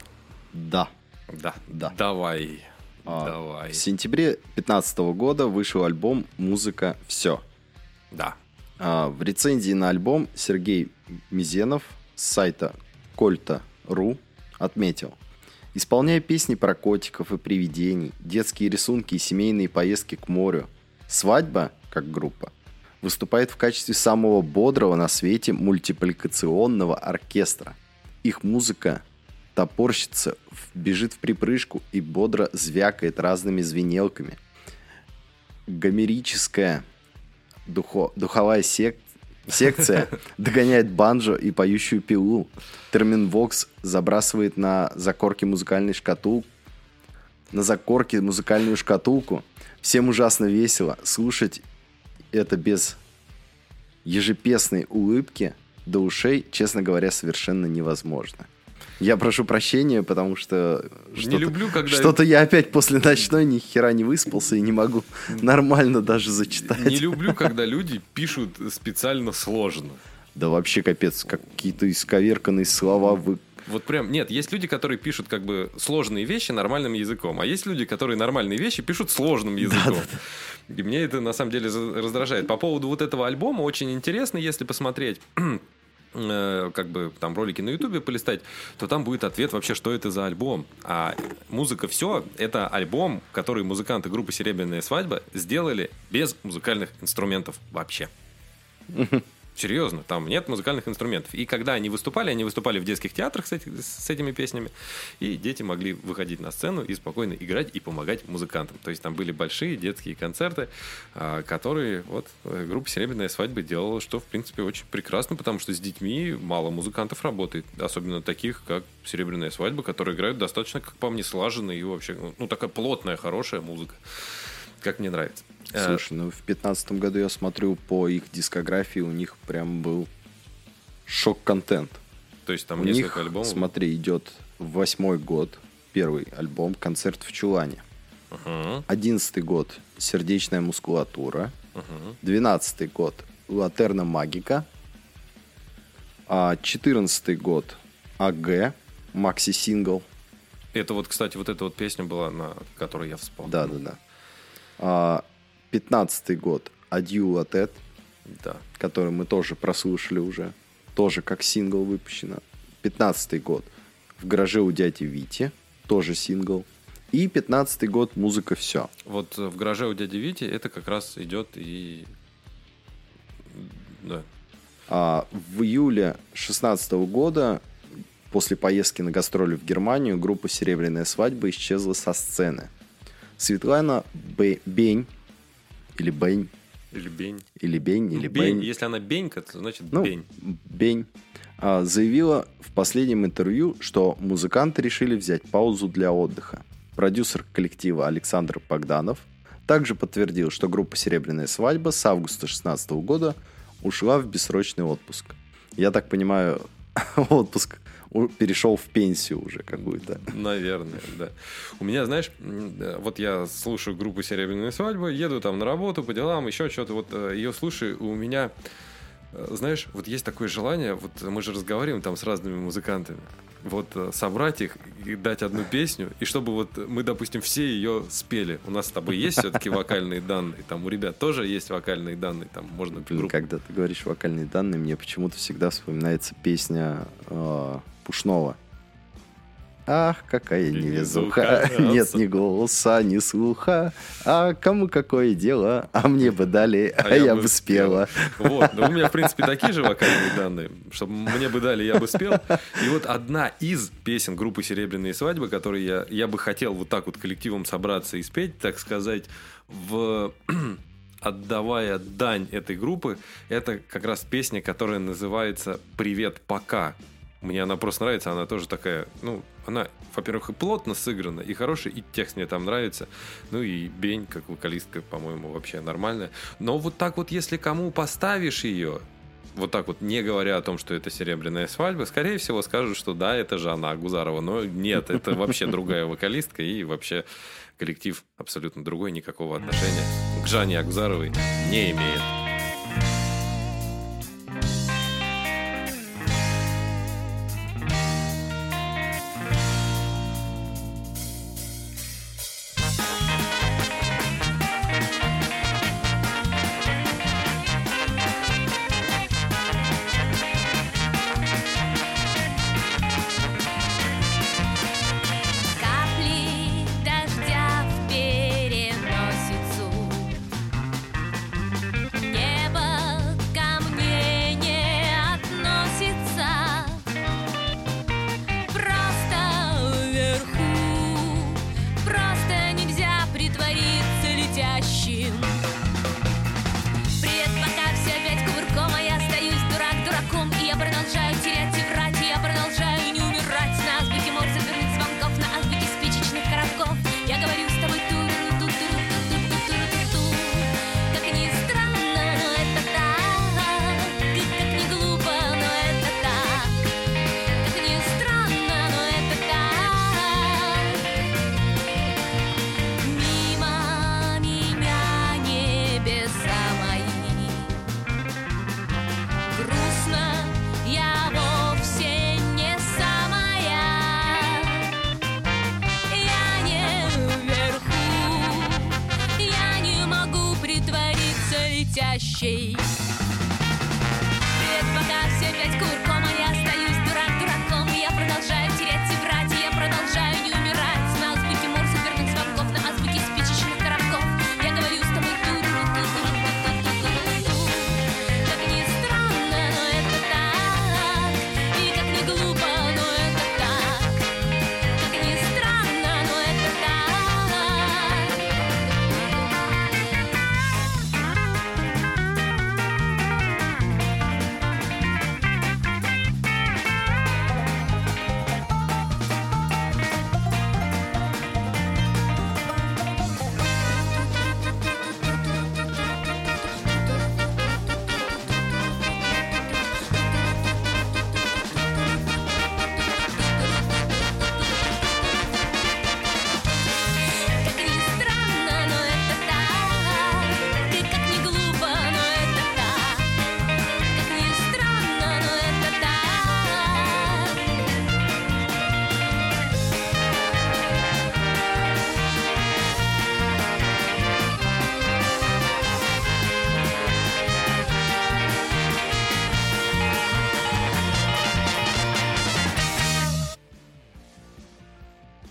Да. 0.55 0.89
Да. 1.29 1.55
Да. 1.69 1.93
Давай. 1.99 2.65
А, 3.05 3.27
Давай. 3.27 3.73
В 3.73 3.77
сентябре 3.77 4.37
2015 4.55 4.99
года 5.15 5.47
вышел 5.47 5.85
альбом 5.85 6.25
«Музыка. 6.39 6.97
Все». 7.07 7.43
Да. 8.11 8.35
А, 8.85 9.11
В 9.11 9.23
рецензии 9.23 9.75
на 9.75 9.91
альбом 9.91 10.29
Сергей 10.35 10.89
Мизенов 11.31 11.85
с 12.17 12.25
сайта 12.25 12.75
Кольта.ру 13.15 14.19
отметил. 14.59 15.15
Исполняя 15.75 16.19
песни 16.19 16.57
про 16.57 16.75
котиков 16.75 17.31
и 17.31 17.39
привидений, 17.39 18.11
детские 18.19 18.69
рисунки 18.69 19.15
и 19.15 19.19
семейные 19.19 19.69
поездки 19.69 20.17
к 20.17 20.29
морю, 20.29 20.69
«Свадьба», 21.07 21.71
как 21.91 22.11
группа, 22.11 22.51
выступает 23.03 23.53
в 23.53 23.57
качестве 23.57 23.95
самого 23.95 24.43
бодрого 24.43 24.97
на 24.97 25.07
свете 25.07 25.53
мультипликационного 25.53 26.97
оркестра. 26.97 27.77
Их 28.25 28.43
музыка 28.43 29.03
топорщится, 29.55 30.37
бежит 30.75 31.13
в 31.13 31.19
припрыжку 31.19 31.83
и 31.93 32.01
бодро 32.01 32.51
звякает 32.53 33.21
разными 33.21 33.63
звенелками. 33.63 34.37
Гомерическая 35.69 36.83
духо- 37.67 38.13
духовая 38.17 38.63
сек- 38.63 38.99
секция 39.49 40.09
догоняет 40.39 40.91
банджо 40.91 41.35
и 41.35 41.51
поющую 41.51 42.01
пилу. 42.01 42.49
Терминвокс 42.93 43.69
забрасывает 43.83 44.57
на 44.57 44.93
закорки 44.95 45.45
музыкальной 45.45 45.93
шкатулки 45.93 46.47
на 47.53 47.63
закорке 47.63 48.21
музыкальную 48.21 48.77
шкатулку. 48.77 49.45
Всем 49.81 50.09
ужасно 50.09 50.47
весело. 50.47 50.99
Слушать 51.03 51.61
это 52.33 52.57
без 52.57 52.97
ежепесной 54.05 54.87
улыбки 54.89 55.55
до 55.87 56.01
ушей, 56.01 56.47
честно 56.51 56.83
говоря, 56.83 57.11
совершенно 57.11 57.67
невозможно. 57.67 58.47
Я 59.01 59.17
прошу 59.17 59.45
прощения, 59.45 60.03
потому 60.03 60.37
что 60.37 60.89
что-то- 61.17 61.37
люблю, 61.37 61.69
когда... 61.73 61.89
что-то 61.89 62.23
я 62.23 62.41
опять 62.43 62.71
после 62.71 63.01
ночной 63.01 63.45
ни 63.45 63.59
хера 63.59 63.93
не 63.93 64.05
выспался 64.05 64.57
и 64.57 64.61
не 64.61 64.73
могу 64.73 65.05
нормально 65.41 66.03
даже 66.03 66.31
зачитать. 66.31 66.85
Не 66.85 66.97
люблю, 66.97 67.35
когда 67.35 67.65
люди 67.65 68.01
пишут 68.15 68.59
специально 68.73 69.33
сложно. 69.33 69.91
Да 70.35 70.49
вообще 70.49 70.83
капец, 70.83 71.25
какие-то 71.25 71.91
исковерканные 71.91 72.65
слова 72.65 73.15
вы... 73.15 73.39
Вот 73.69 73.85
прям, 73.85 74.11
нет, 74.11 74.31
есть 74.31 74.51
люди, 74.51 74.67
которые 74.67 74.99
пишут 74.99 75.29
как 75.29 75.45
бы 75.45 75.71
сложные 75.79 76.25
вещи 76.25 76.51
нормальным 76.53 76.95
языком, 76.95 77.41
а 77.41 77.47
есть 77.47 77.65
люди, 77.67 77.85
которые 77.85 78.17
нормальные 78.17 78.59
вещи 78.59 78.83
пишут 78.83 79.11
сложным 79.11 79.57
языком. 79.57 79.97
И 80.69 80.83
мне 80.83 81.01
это 81.01 81.21
на 81.21 81.33
самом 81.33 81.51
деле 81.51 81.67
раздражает. 81.67 82.47
По 82.47 82.57
поводу 82.57 82.89
вот 82.89 83.03
этого 83.03 83.27
альбома 83.27 83.63
очень 83.63 83.93
интересно, 83.93 84.39
если 84.39 84.65
посмотреть 84.65 85.21
как 86.13 86.89
бы 86.89 87.13
там 87.21 87.35
ролики 87.35 87.61
на 87.61 87.71
ютубе 87.71 88.01
полистать, 88.01 88.41
то 88.79 88.87
там 88.87 89.05
будет 89.05 89.25
ответ 89.25 89.53
вообще, 89.53 89.75
что 89.75 89.93
это 89.93 90.11
за 90.11 90.27
альбом. 90.27 90.67
А 90.83 91.15
музыка 91.49 91.89
все, 91.89 92.25
это 92.37 92.69
альбом, 92.69 93.23
который 93.33 93.65
музыканты 93.65 94.09
группы 94.09 94.33
Серебряная 94.33 94.83
свадьба 94.83 95.23
сделали 95.35 95.91
без 96.11 96.37
музыкальных 96.43 96.91
инструментов 97.01 97.59
вообще. 97.71 98.09
Серьезно, 99.55 100.03
там 100.03 100.29
нет 100.29 100.49
музыкальных 100.49 100.89
инструментов. 100.89 101.35
И 101.35 101.45
когда 101.45 101.75
они 101.75 101.91
выступали, 101.91 102.31
они 102.31 102.43
выступали 102.43 102.79
в 102.79 102.85
детских 102.85 103.13
театрах 103.13 103.47
с, 103.47 103.53
эти- 103.53 103.69
с 103.81 104.09
этими 104.09 104.33
песнями, 104.33 104.71
и 105.21 105.37
дети 105.37 105.63
могли 105.63 105.93
выходить 105.93 106.41
на 106.41 106.51
сцену 106.51 106.83
и 106.83 106.95
спокойно 106.95 107.35
играть 107.35 107.69
и 107.75 107.81
помогать 107.81 108.27
музыкантам. 108.27 108.79
То 108.83 108.91
есть 108.91 109.03
там 109.03 109.15
были 109.15 109.31
большие 109.31 109.77
детские 109.77 110.15
концерты, 110.17 110.69
а, 111.15 111.43
которые 111.43 112.03
вот 112.03 112.27
э, 112.45 112.67
группа 112.67 112.89
«Серебряная 112.89 113.29
свадьба» 113.29 113.63
делала, 113.63 114.01
что, 114.01 114.21
в 114.21 114.25
принципе, 114.25 114.63
очень 114.63 114.87
прекрасно, 114.91 115.37
потому 115.37 115.59
что 115.59 115.75
с 115.75 115.81
детьми 115.81 116.33
мало 116.33 116.71
музыкантов 116.71 117.23
работает, 117.23 117.67
особенно 117.79 118.23
таких, 118.23 118.63
как 118.67 118.85
«Серебряная 119.05 119.51
свадьба», 119.51 119.83
которые 119.83 120.15
играют 120.17 120.39
достаточно, 120.39 120.81
как 120.81 120.97
по 120.97 121.11
мне, 121.11 121.23
слаженно 121.23 121.73
и 121.73 121.83
вообще, 121.83 122.17
ну, 122.39 122.49
такая 122.49 122.71
плотная, 122.71 123.17
хорошая 123.17 123.61
музыка, 123.61 123.95
как 124.83 124.99
мне 124.99 125.11
нравится. 125.11 125.45
Э, 125.73 125.87
Слушай, 125.87 126.15
ну 126.15 126.31
в 126.31 126.43
пятнадцатом 126.43 126.99
году 126.99 127.19
я 127.19 127.29
смотрю 127.29 127.77
по 127.77 128.09
их 128.09 128.25
дискографии, 128.33 129.01
у 129.01 129.11
них 129.11 129.37
прям 129.47 129.83
был 129.83 130.07
шок-контент. 131.07 131.91
То 132.47 132.53
есть 132.53 132.67
там 132.67 132.81
у 132.81 132.85
несколько 132.85 133.03
них, 133.03 133.17
альбомов. 133.17 133.47
смотри, 133.47 133.95
идет 133.95 134.33
восьмой 134.59 135.19
год, 135.19 135.59
первый 135.93 136.27
альбом 136.37 136.75
«Концерт 136.75 137.23
в 137.23 137.33
чулане». 137.33 137.83
Одиннадцатый 138.87 139.43
год 139.43 139.79
«Сердечная 139.99 140.61
мускулатура». 140.61 141.53
Двенадцатый 142.23 142.89
год 142.89 143.15
«Латерна 143.49 144.05
магика». 144.05 144.67
А 146.27 146.57
четырнадцатый 146.57 147.37
год 147.37 147.77
«АГ», 148.19 148.75
макси-сингл. 149.13 150.03
Это 150.73 150.95
вот, 150.95 151.09
кстати, 151.09 151.37
вот 151.37 151.49
эта 151.51 151.65
вот 151.65 151.77
песня 151.77 152.05
была, 152.05 152.31
на 152.31 152.57
которой 152.77 153.11
я 153.11 153.17
вспомнил. 153.19 153.53
Да-да-да. 153.53 153.99
А, 154.85 155.25
Пятнадцатый 155.71 156.37
год 156.37 156.71
«Адью 156.91 157.29
Латет», 157.31 157.73
Да. 158.45 158.57
который 158.79 159.11
мы 159.13 159.25
тоже 159.25 159.55
прослушали 159.55 160.19
уже. 160.19 160.53
Тоже 160.97 161.23
как 161.23 161.43
сингл 161.43 161.85
выпущено. 161.85 162.39
Пятнадцатый 162.83 163.39
год 163.39 163.65
«В 164.19 164.27
гараже 164.27 164.61
у 164.61 164.71
дяди 164.73 165.05
Вити», 165.05 165.53
тоже 165.87 166.15
сингл. 166.17 166.65
И 167.13 167.29
пятнадцатый 167.29 167.89
год 167.89 168.17
«Музыка 168.17 168.55
все». 168.57 168.91
Вот 169.05 169.39
э, 169.39 169.47
в 169.47 169.57
гараже 169.57 169.87
у 169.87 169.95
дяди 169.95 170.17
Вити 170.17 170.45
это 170.45 170.69
как 170.69 170.89
раз 170.89 171.17
идет 171.17 171.49
и... 171.55 172.05
Да. 174.03 174.23
А 174.89 175.27
в 175.31 175.63
июле 175.63 176.17
16 176.35 176.93
года, 176.93 177.63
после 178.33 178.57
поездки 178.57 179.01
на 179.01 179.11
гастроли 179.13 179.55
в 179.55 179.65
Германию, 179.65 180.19
группа 180.19 180.49
«Серебряная 180.49 181.05
свадьба» 181.05 181.49
исчезла 181.51 181.93
со 181.93 182.13
сцены. 182.13 182.69
Светлана 183.43 184.05
Бе- 184.15 184.61
Бень, 184.67 185.05
или 185.99 186.11
Бень, 186.11 186.49
Или 186.93 187.09
Бень. 187.09 187.43
или 187.61 187.79
Бень, 187.79 188.13
или 188.13 188.29
Бень. 188.29 188.59
Бень, 188.59 188.65
Если 188.65 188.85
она 188.85 189.01
Бенька, 189.01 189.43
то 189.43 189.59
значит 189.59 189.83
ну, 189.91 190.05
Бень. 190.05 190.25
Бень, 190.65 191.07
а, 191.59 191.85
заявила 191.85 192.47
в 192.61 192.71
последнем 192.71 193.25
интервью, 193.25 193.77
что 193.81 194.17
музыканты 194.21 194.81
решили 194.81 195.17
взять 195.17 195.43
паузу 195.43 195.89
для 195.89 196.13
отдыха. 196.13 196.63
Продюсер 196.95 197.45
коллектива 197.53 198.07
Александр 198.07 198.61
Богданов 198.69 199.19
также 199.67 199.97
подтвердил, 199.97 200.51
что 200.51 200.69
группа 200.69 200.97
«Серебряная 200.97 201.49
свадьба» 201.49 201.91
с 201.91 202.07
августа 202.07 202.41
2016 202.47 202.91
года 203.03 203.35
ушла 203.83 204.19
в 204.21 204.27
бессрочный 204.29 204.85
отпуск. 204.85 205.25
Я 205.77 205.91
так 205.91 206.09
понимаю, 206.09 206.61
отпуск 207.17 207.79
перешел 208.39 208.77
в 208.77 208.83
пенсию 208.83 209.45
уже 209.45 209.61
какую-то. 209.63 210.21
Наверное, 210.35 211.01
да. 211.19 211.31
У 211.81 211.85
меня, 211.85 212.05
знаешь, 212.05 212.31
вот 212.41 213.19
я 213.19 213.47
слушаю 213.47 213.97
группу 213.97 214.23
«Серебряная 214.23 214.71
свадьба», 214.71 215.09
еду 215.09 215.41
там 215.41 215.59
на 215.59 215.65
работу, 215.65 216.03
по 216.03 216.13
делам, 216.13 216.47
еще 216.47 216.69
что-то, 216.69 216.93
вот 216.95 217.09
э, 217.13 217.33
ее 217.35 217.53
слушаю, 217.53 218.03
у 218.03 218.15
меня, 218.15 218.51
э, 219.33 219.47
знаешь, 219.51 219.87
вот 219.93 220.07
есть 220.09 220.25
такое 220.25 220.49
желание, 220.49 220.95
вот 220.95 221.23
мы 221.23 221.43
же 221.43 221.53
разговариваем 221.53 222.03
там 222.03 222.17
с 222.17 222.25
разными 222.25 222.57
музыкантами, 222.57 223.21
вот 223.65 223.89
э, 223.95 224.11
собрать 224.13 224.61
их 224.61 224.77
и 225.05 225.17
дать 225.17 225.43
одну 225.43 225.65
песню, 225.65 226.11
и 226.21 226.25
чтобы 226.25 226.53
вот 226.53 226.77
мы, 226.77 227.03
допустим, 227.03 227.41
все 227.41 227.65
ее 227.65 228.05
спели. 228.11 228.61
У 228.67 228.71
нас 228.71 228.87
с 228.87 228.91
тобой 228.91 229.17
есть 229.17 229.39
все-таки 229.39 229.69
вокальные 229.69 230.21
данные, 230.21 230.63
там 230.69 230.85
у 230.85 230.89
ребят 230.89 231.19
тоже 231.19 231.47
есть 231.47 231.71
вокальные 231.71 232.17
данные, 232.17 232.49
там 232.53 232.67
можно 232.77 233.01
Блин, 233.01 233.29
когда 233.29 233.59
ты 233.59 233.73
говоришь 233.73 234.05
вокальные 234.05 234.47
данные, 234.47 234.79
мне 234.79 234.97
почему-то 234.97 235.37
всегда 235.37 235.71
вспоминается 235.71 236.35
песня 236.43 237.07
э, 237.27 237.79
Пушного. 238.05 238.57
Ах, 239.87 240.25
какая 240.29 240.71
невезуха. 240.71 241.69
Нет 241.79 242.15
ни 242.15 242.27
голоса, 242.27 243.03
ни 243.03 243.19
слуха. 243.19 243.93
А 244.25 244.55
кому 244.55 244.89
какое 244.89 245.35
дело? 245.35 245.89
А 245.93 246.07
мне 246.07 246.31
бы 246.31 246.47
дали, 246.47 246.95
а, 246.97 247.15
я, 247.17 247.35
бы 247.35 247.49
спела. 247.49 248.09
Вот, 248.39 248.71
да 248.75 248.89
у 248.89 248.93
меня, 248.93 249.09
в 249.09 249.13
принципе, 249.13 249.45
такие 249.45 249.73
же 249.73 249.83
вокальные 249.83 250.37
данные, 250.37 250.71
чтобы 250.93 251.13
мне 251.13 251.49
бы 251.49 251.61
дали, 251.61 251.83
я 251.83 251.97
бы 251.97 252.07
спел. 252.07 252.35
И 252.85 252.89
вот 252.91 253.07
одна 253.07 253.49
из 253.61 253.91
песен 254.05 254.37
группы 254.37 254.63
«Серебряные 254.63 255.15
свадьбы», 255.15 255.49
которую 255.49 255.83
я, 255.83 256.07
я 256.09 256.29
бы 256.29 256.39
хотел 256.39 256.75
вот 256.75 256.89
так 256.89 257.07
вот 257.07 257.17
коллективом 257.17 257.65
собраться 257.65 258.17
и 258.17 258.23
спеть, 258.23 258.59
так 258.59 258.79
сказать, 258.79 259.25
в 259.69 260.33
отдавая 261.21 261.99
дань 261.99 262.47
этой 262.53 262.77
группы, 262.77 263.19
это 263.49 263.79
как 263.79 264.05
раз 264.05 264.21
песня, 264.21 264.63
которая 264.63 265.01
называется 265.01 265.81
«Привет, 265.97 266.41
пока». 266.47 266.95
Мне 267.41 267.65
она 267.65 267.77
просто 267.77 268.05
нравится, 268.05 268.31
она 268.31 268.47
тоже 268.47 268.69
такая, 268.69 269.07
ну, 269.23 269.43
она, 269.67 269.89
во-первых, 270.15 270.51
и 270.51 270.53
плотно 270.53 270.95
сыграна, 270.95 271.41
и 271.41 271.55
хороший, 271.55 271.93
и 271.93 272.05
текст 272.13 272.37
мне 272.37 272.47
там 272.47 272.65
нравится. 272.65 273.09
Ну 273.51 273.63
и 273.63 273.89
Бень, 273.89 274.27
как 274.27 274.49
вокалистка, 274.49 275.03
по-моему, 275.03 275.51
вообще 275.51 275.81
нормальная. 275.81 276.31
Но 276.59 276.79
вот 276.79 276.97
так 276.97 277.17
вот, 277.17 277.31
если 277.31 277.57
кому 277.57 277.91
поставишь 277.91 278.65
ее, 278.65 279.01
вот 279.55 279.71
так 279.71 279.87
вот, 279.87 280.01
не 280.01 280.23
говоря 280.23 280.57
о 280.57 280.63
том, 280.63 280.79
что 280.79 280.95
это 280.95 281.11
серебряная 281.11 281.67
свадьба, 281.67 282.05
скорее 282.05 282.39
всего 282.39 282.63
скажут, 282.63 282.97
что 282.97 283.15
да, 283.15 283.37
это 283.37 283.59
Жанна 283.59 283.91
Агузарова. 283.91 284.41
Но 284.41 284.65
нет, 284.65 285.11
это 285.11 285.35
вообще 285.35 285.67
другая 285.67 286.07
вокалистка 286.07 286.63
и 286.63 286.85
вообще 286.85 287.25
коллектив 287.79 288.23
абсолютно 288.37 288.85
другой, 288.85 289.13
никакого 289.13 289.57
отношения 289.57 290.05
к 290.43 290.47
Жанне 290.47 290.79
Агузаровой 290.79 291.31
не 291.71 291.91
имеет. 291.91 292.42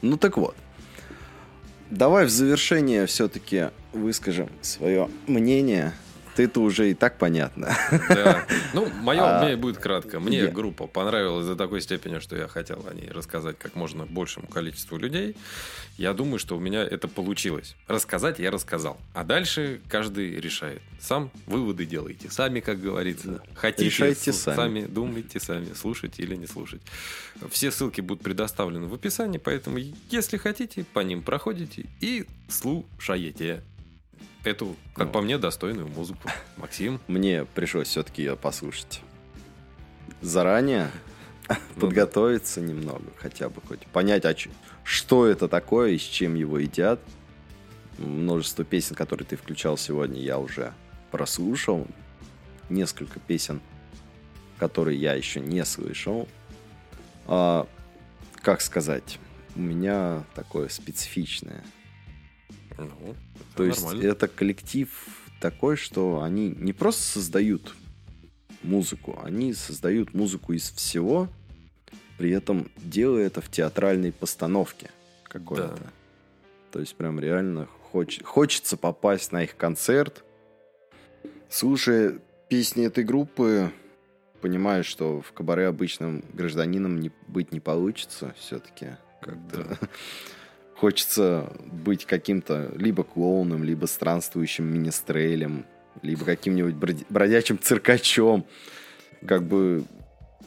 Ну 0.02 0.18
так 0.18 0.38
вот. 0.38 0.56
Давай 1.90 2.26
в 2.26 2.30
завершение 2.30 3.06
все-таки 3.06 3.70
выскажем 3.94 4.50
свое 4.62 5.10
мнение. 5.28 5.94
Ты-то 6.36 6.62
уже 6.62 6.92
и 6.92 6.94
так 6.94 7.18
понятно. 7.18 7.76
Да. 8.10 8.46
Ну, 8.74 8.90
мое 9.02 9.22
А, 9.22 9.40
мнение 9.40 9.58
будет 9.58 9.78
кратко. 9.78 10.20
Мне 10.20 10.38
я- 10.40 10.48
группа 10.48 10.88
понравилась 10.88 11.46
до 11.46 11.56
такой 11.56 11.82
степени, 11.82 12.20
что 12.20 12.36
я 12.38 12.48
хотел 12.48 12.86
о 12.90 12.94
ней 12.94 13.10
рассказать 13.10 13.58
как 13.60 13.76
можно 13.76 14.06
большему 14.06 14.48
количеству 14.48 14.98
людей. 14.98 15.36
Я 15.98 16.14
думаю, 16.14 16.40
что 16.40 16.56
у 16.56 16.60
меня 16.60 16.82
это 16.84 17.08
получилось. 17.08 17.76
Рассказать 17.88 18.40
я 18.40 18.50
рассказал. 18.50 18.98
А 19.14 19.24
дальше 19.24 19.82
каждый 19.90 20.40
решает. 20.40 20.82
Сам 21.00 21.32
выводы 21.48 21.86
делайте. 21.86 22.30
Сами, 22.32 22.60
как 22.62 22.80
говорится. 22.80 23.42
Хотите, 23.54 23.86
Решайте 23.86 24.32
с- 24.32 24.42
сами. 24.42 24.86
думайте 24.86 25.40
сами, 25.40 25.74
слушать 25.74 26.20
или 26.20 26.36
не 26.36 26.48
слушать. 26.48 26.82
Все 27.50 27.72
ссылки 27.72 28.02
будут 28.02 28.24
предоставлены 28.24 28.88
в 28.88 28.94
описании, 28.94 29.38
поэтому, 29.38 29.80
если 30.10 30.38
хотите, 30.38 30.86
по 30.94 31.02
ним 31.02 31.22
проходите 31.24 31.86
и 32.00 32.26
слушаете 32.48 33.64
эту, 34.44 34.76
как 34.96 35.08
Ну. 35.08 35.14
по 35.14 35.22
мне, 35.22 35.38
достойную 35.38 35.88
музыку. 35.88 36.30
Максим, 36.58 37.00
Мне 37.08 37.46
пришлось 37.46 37.88
все-таки 37.88 38.24
ее 38.24 38.36
послушать. 38.36 39.02
Заранее 40.22 40.92
Ну 41.48 41.82
подготовиться 41.82 42.62
немного, 42.62 43.06
хотя 43.18 43.50
бы 43.50 43.62
хоть 43.62 43.86
понять, 43.88 44.26
а 44.26 44.36
что 44.84 45.26
это 45.26 45.48
такое 45.48 45.92
и 45.92 45.98
с 45.98 46.02
чем 46.02 46.36
его 46.36 46.60
едят. 46.60 47.00
Множество 47.98 48.64
песен, 48.66 48.96
которые 48.96 49.26
ты 49.28 49.36
включал 49.36 49.78
сегодня, 49.78 50.22
я 50.22 50.40
уже 50.40 50.74
прослушал. 51.12 51.86
Несколько 52.70 53.20
песен, 53.20 53.62
которые 54.58 54.98
я 54.98 55.14
еще 55.14 55.40
не 55.42 55.64
слышал. 55.66 56.28
А, 57.28 57.68
как 58.42 58.62
сказать, 58.62 59.20
у 59.56 59.60
меня 59.60 60.24
такое 60.34 60.70
специфичное 60.70 61.64
ну, 62.86 63.16
то 63.56 63.64
есть 63.64 63.84
нормально. 63.84 64.08
это 64.08 64.28
коллектив 64.28 64.90
такой, 65.40 65.76
что 65.76 66.22
они 66.22 66.50
не 66.50 66.74
просто 66.74 67.04
создают 67.04 67.76
музыку, 68.64 69.20
они 69.24 69.54
создают 69.54 70.14
музыку 70.14 70.54
из 70.54 70.72
всего, 70.72 71.28
при 72.18 72.32
этом 72.32 72.72
делая 72.78 73.26
это 73.26 73.42
в 73.42 73.50
театральной 73.50 74.12
постановке 74.12 74.92
какой-то. 75.24 75.76
Да. 75.80 75.90
То 76.72 76.80
есть 76.80 76.96
прям 76.96 77.20
реально 77.20 77.68
хоч- 77.92 78.24
хочется 78.24 78.78
попасть 78.78 79.32
на 79.32 79.44
их 79.44 79.58
концерт. 79.58 80.24
Слушая 81.50 82.20
песни 82.48 82.86
этой 82.86 83.04
группы, 83.04 83.72
понимаешь, 84.42 84.86
что 84.86 85.22
в 85.22 85.32
кабаре 85.34 85.68
обычным 85.68 86.24
гражданином 86.34 87.00
не, 87.00 87.12
быть 87.28 87.52
не 87.52 87.60
получится 87.60 88.34
все-таки. 88.38 88.98
Как-то 89.22 89.78
хочется 90.82 91.54
быть 91.72 92.06
каким-то 92.06 92.72
либо 92.76 93.04
клоуном, 93.04 93.64
либо 93.64 93.86
странствующим 93.86 94.66
министрелем, 94.66 95.68
либо 96.02 96.26
каким-нибудь 96.26 96.74
бродячим 97.08 97.60
циркачом. 97.60 98.48
Как 99.28 99.44
бы... 99.44 99.84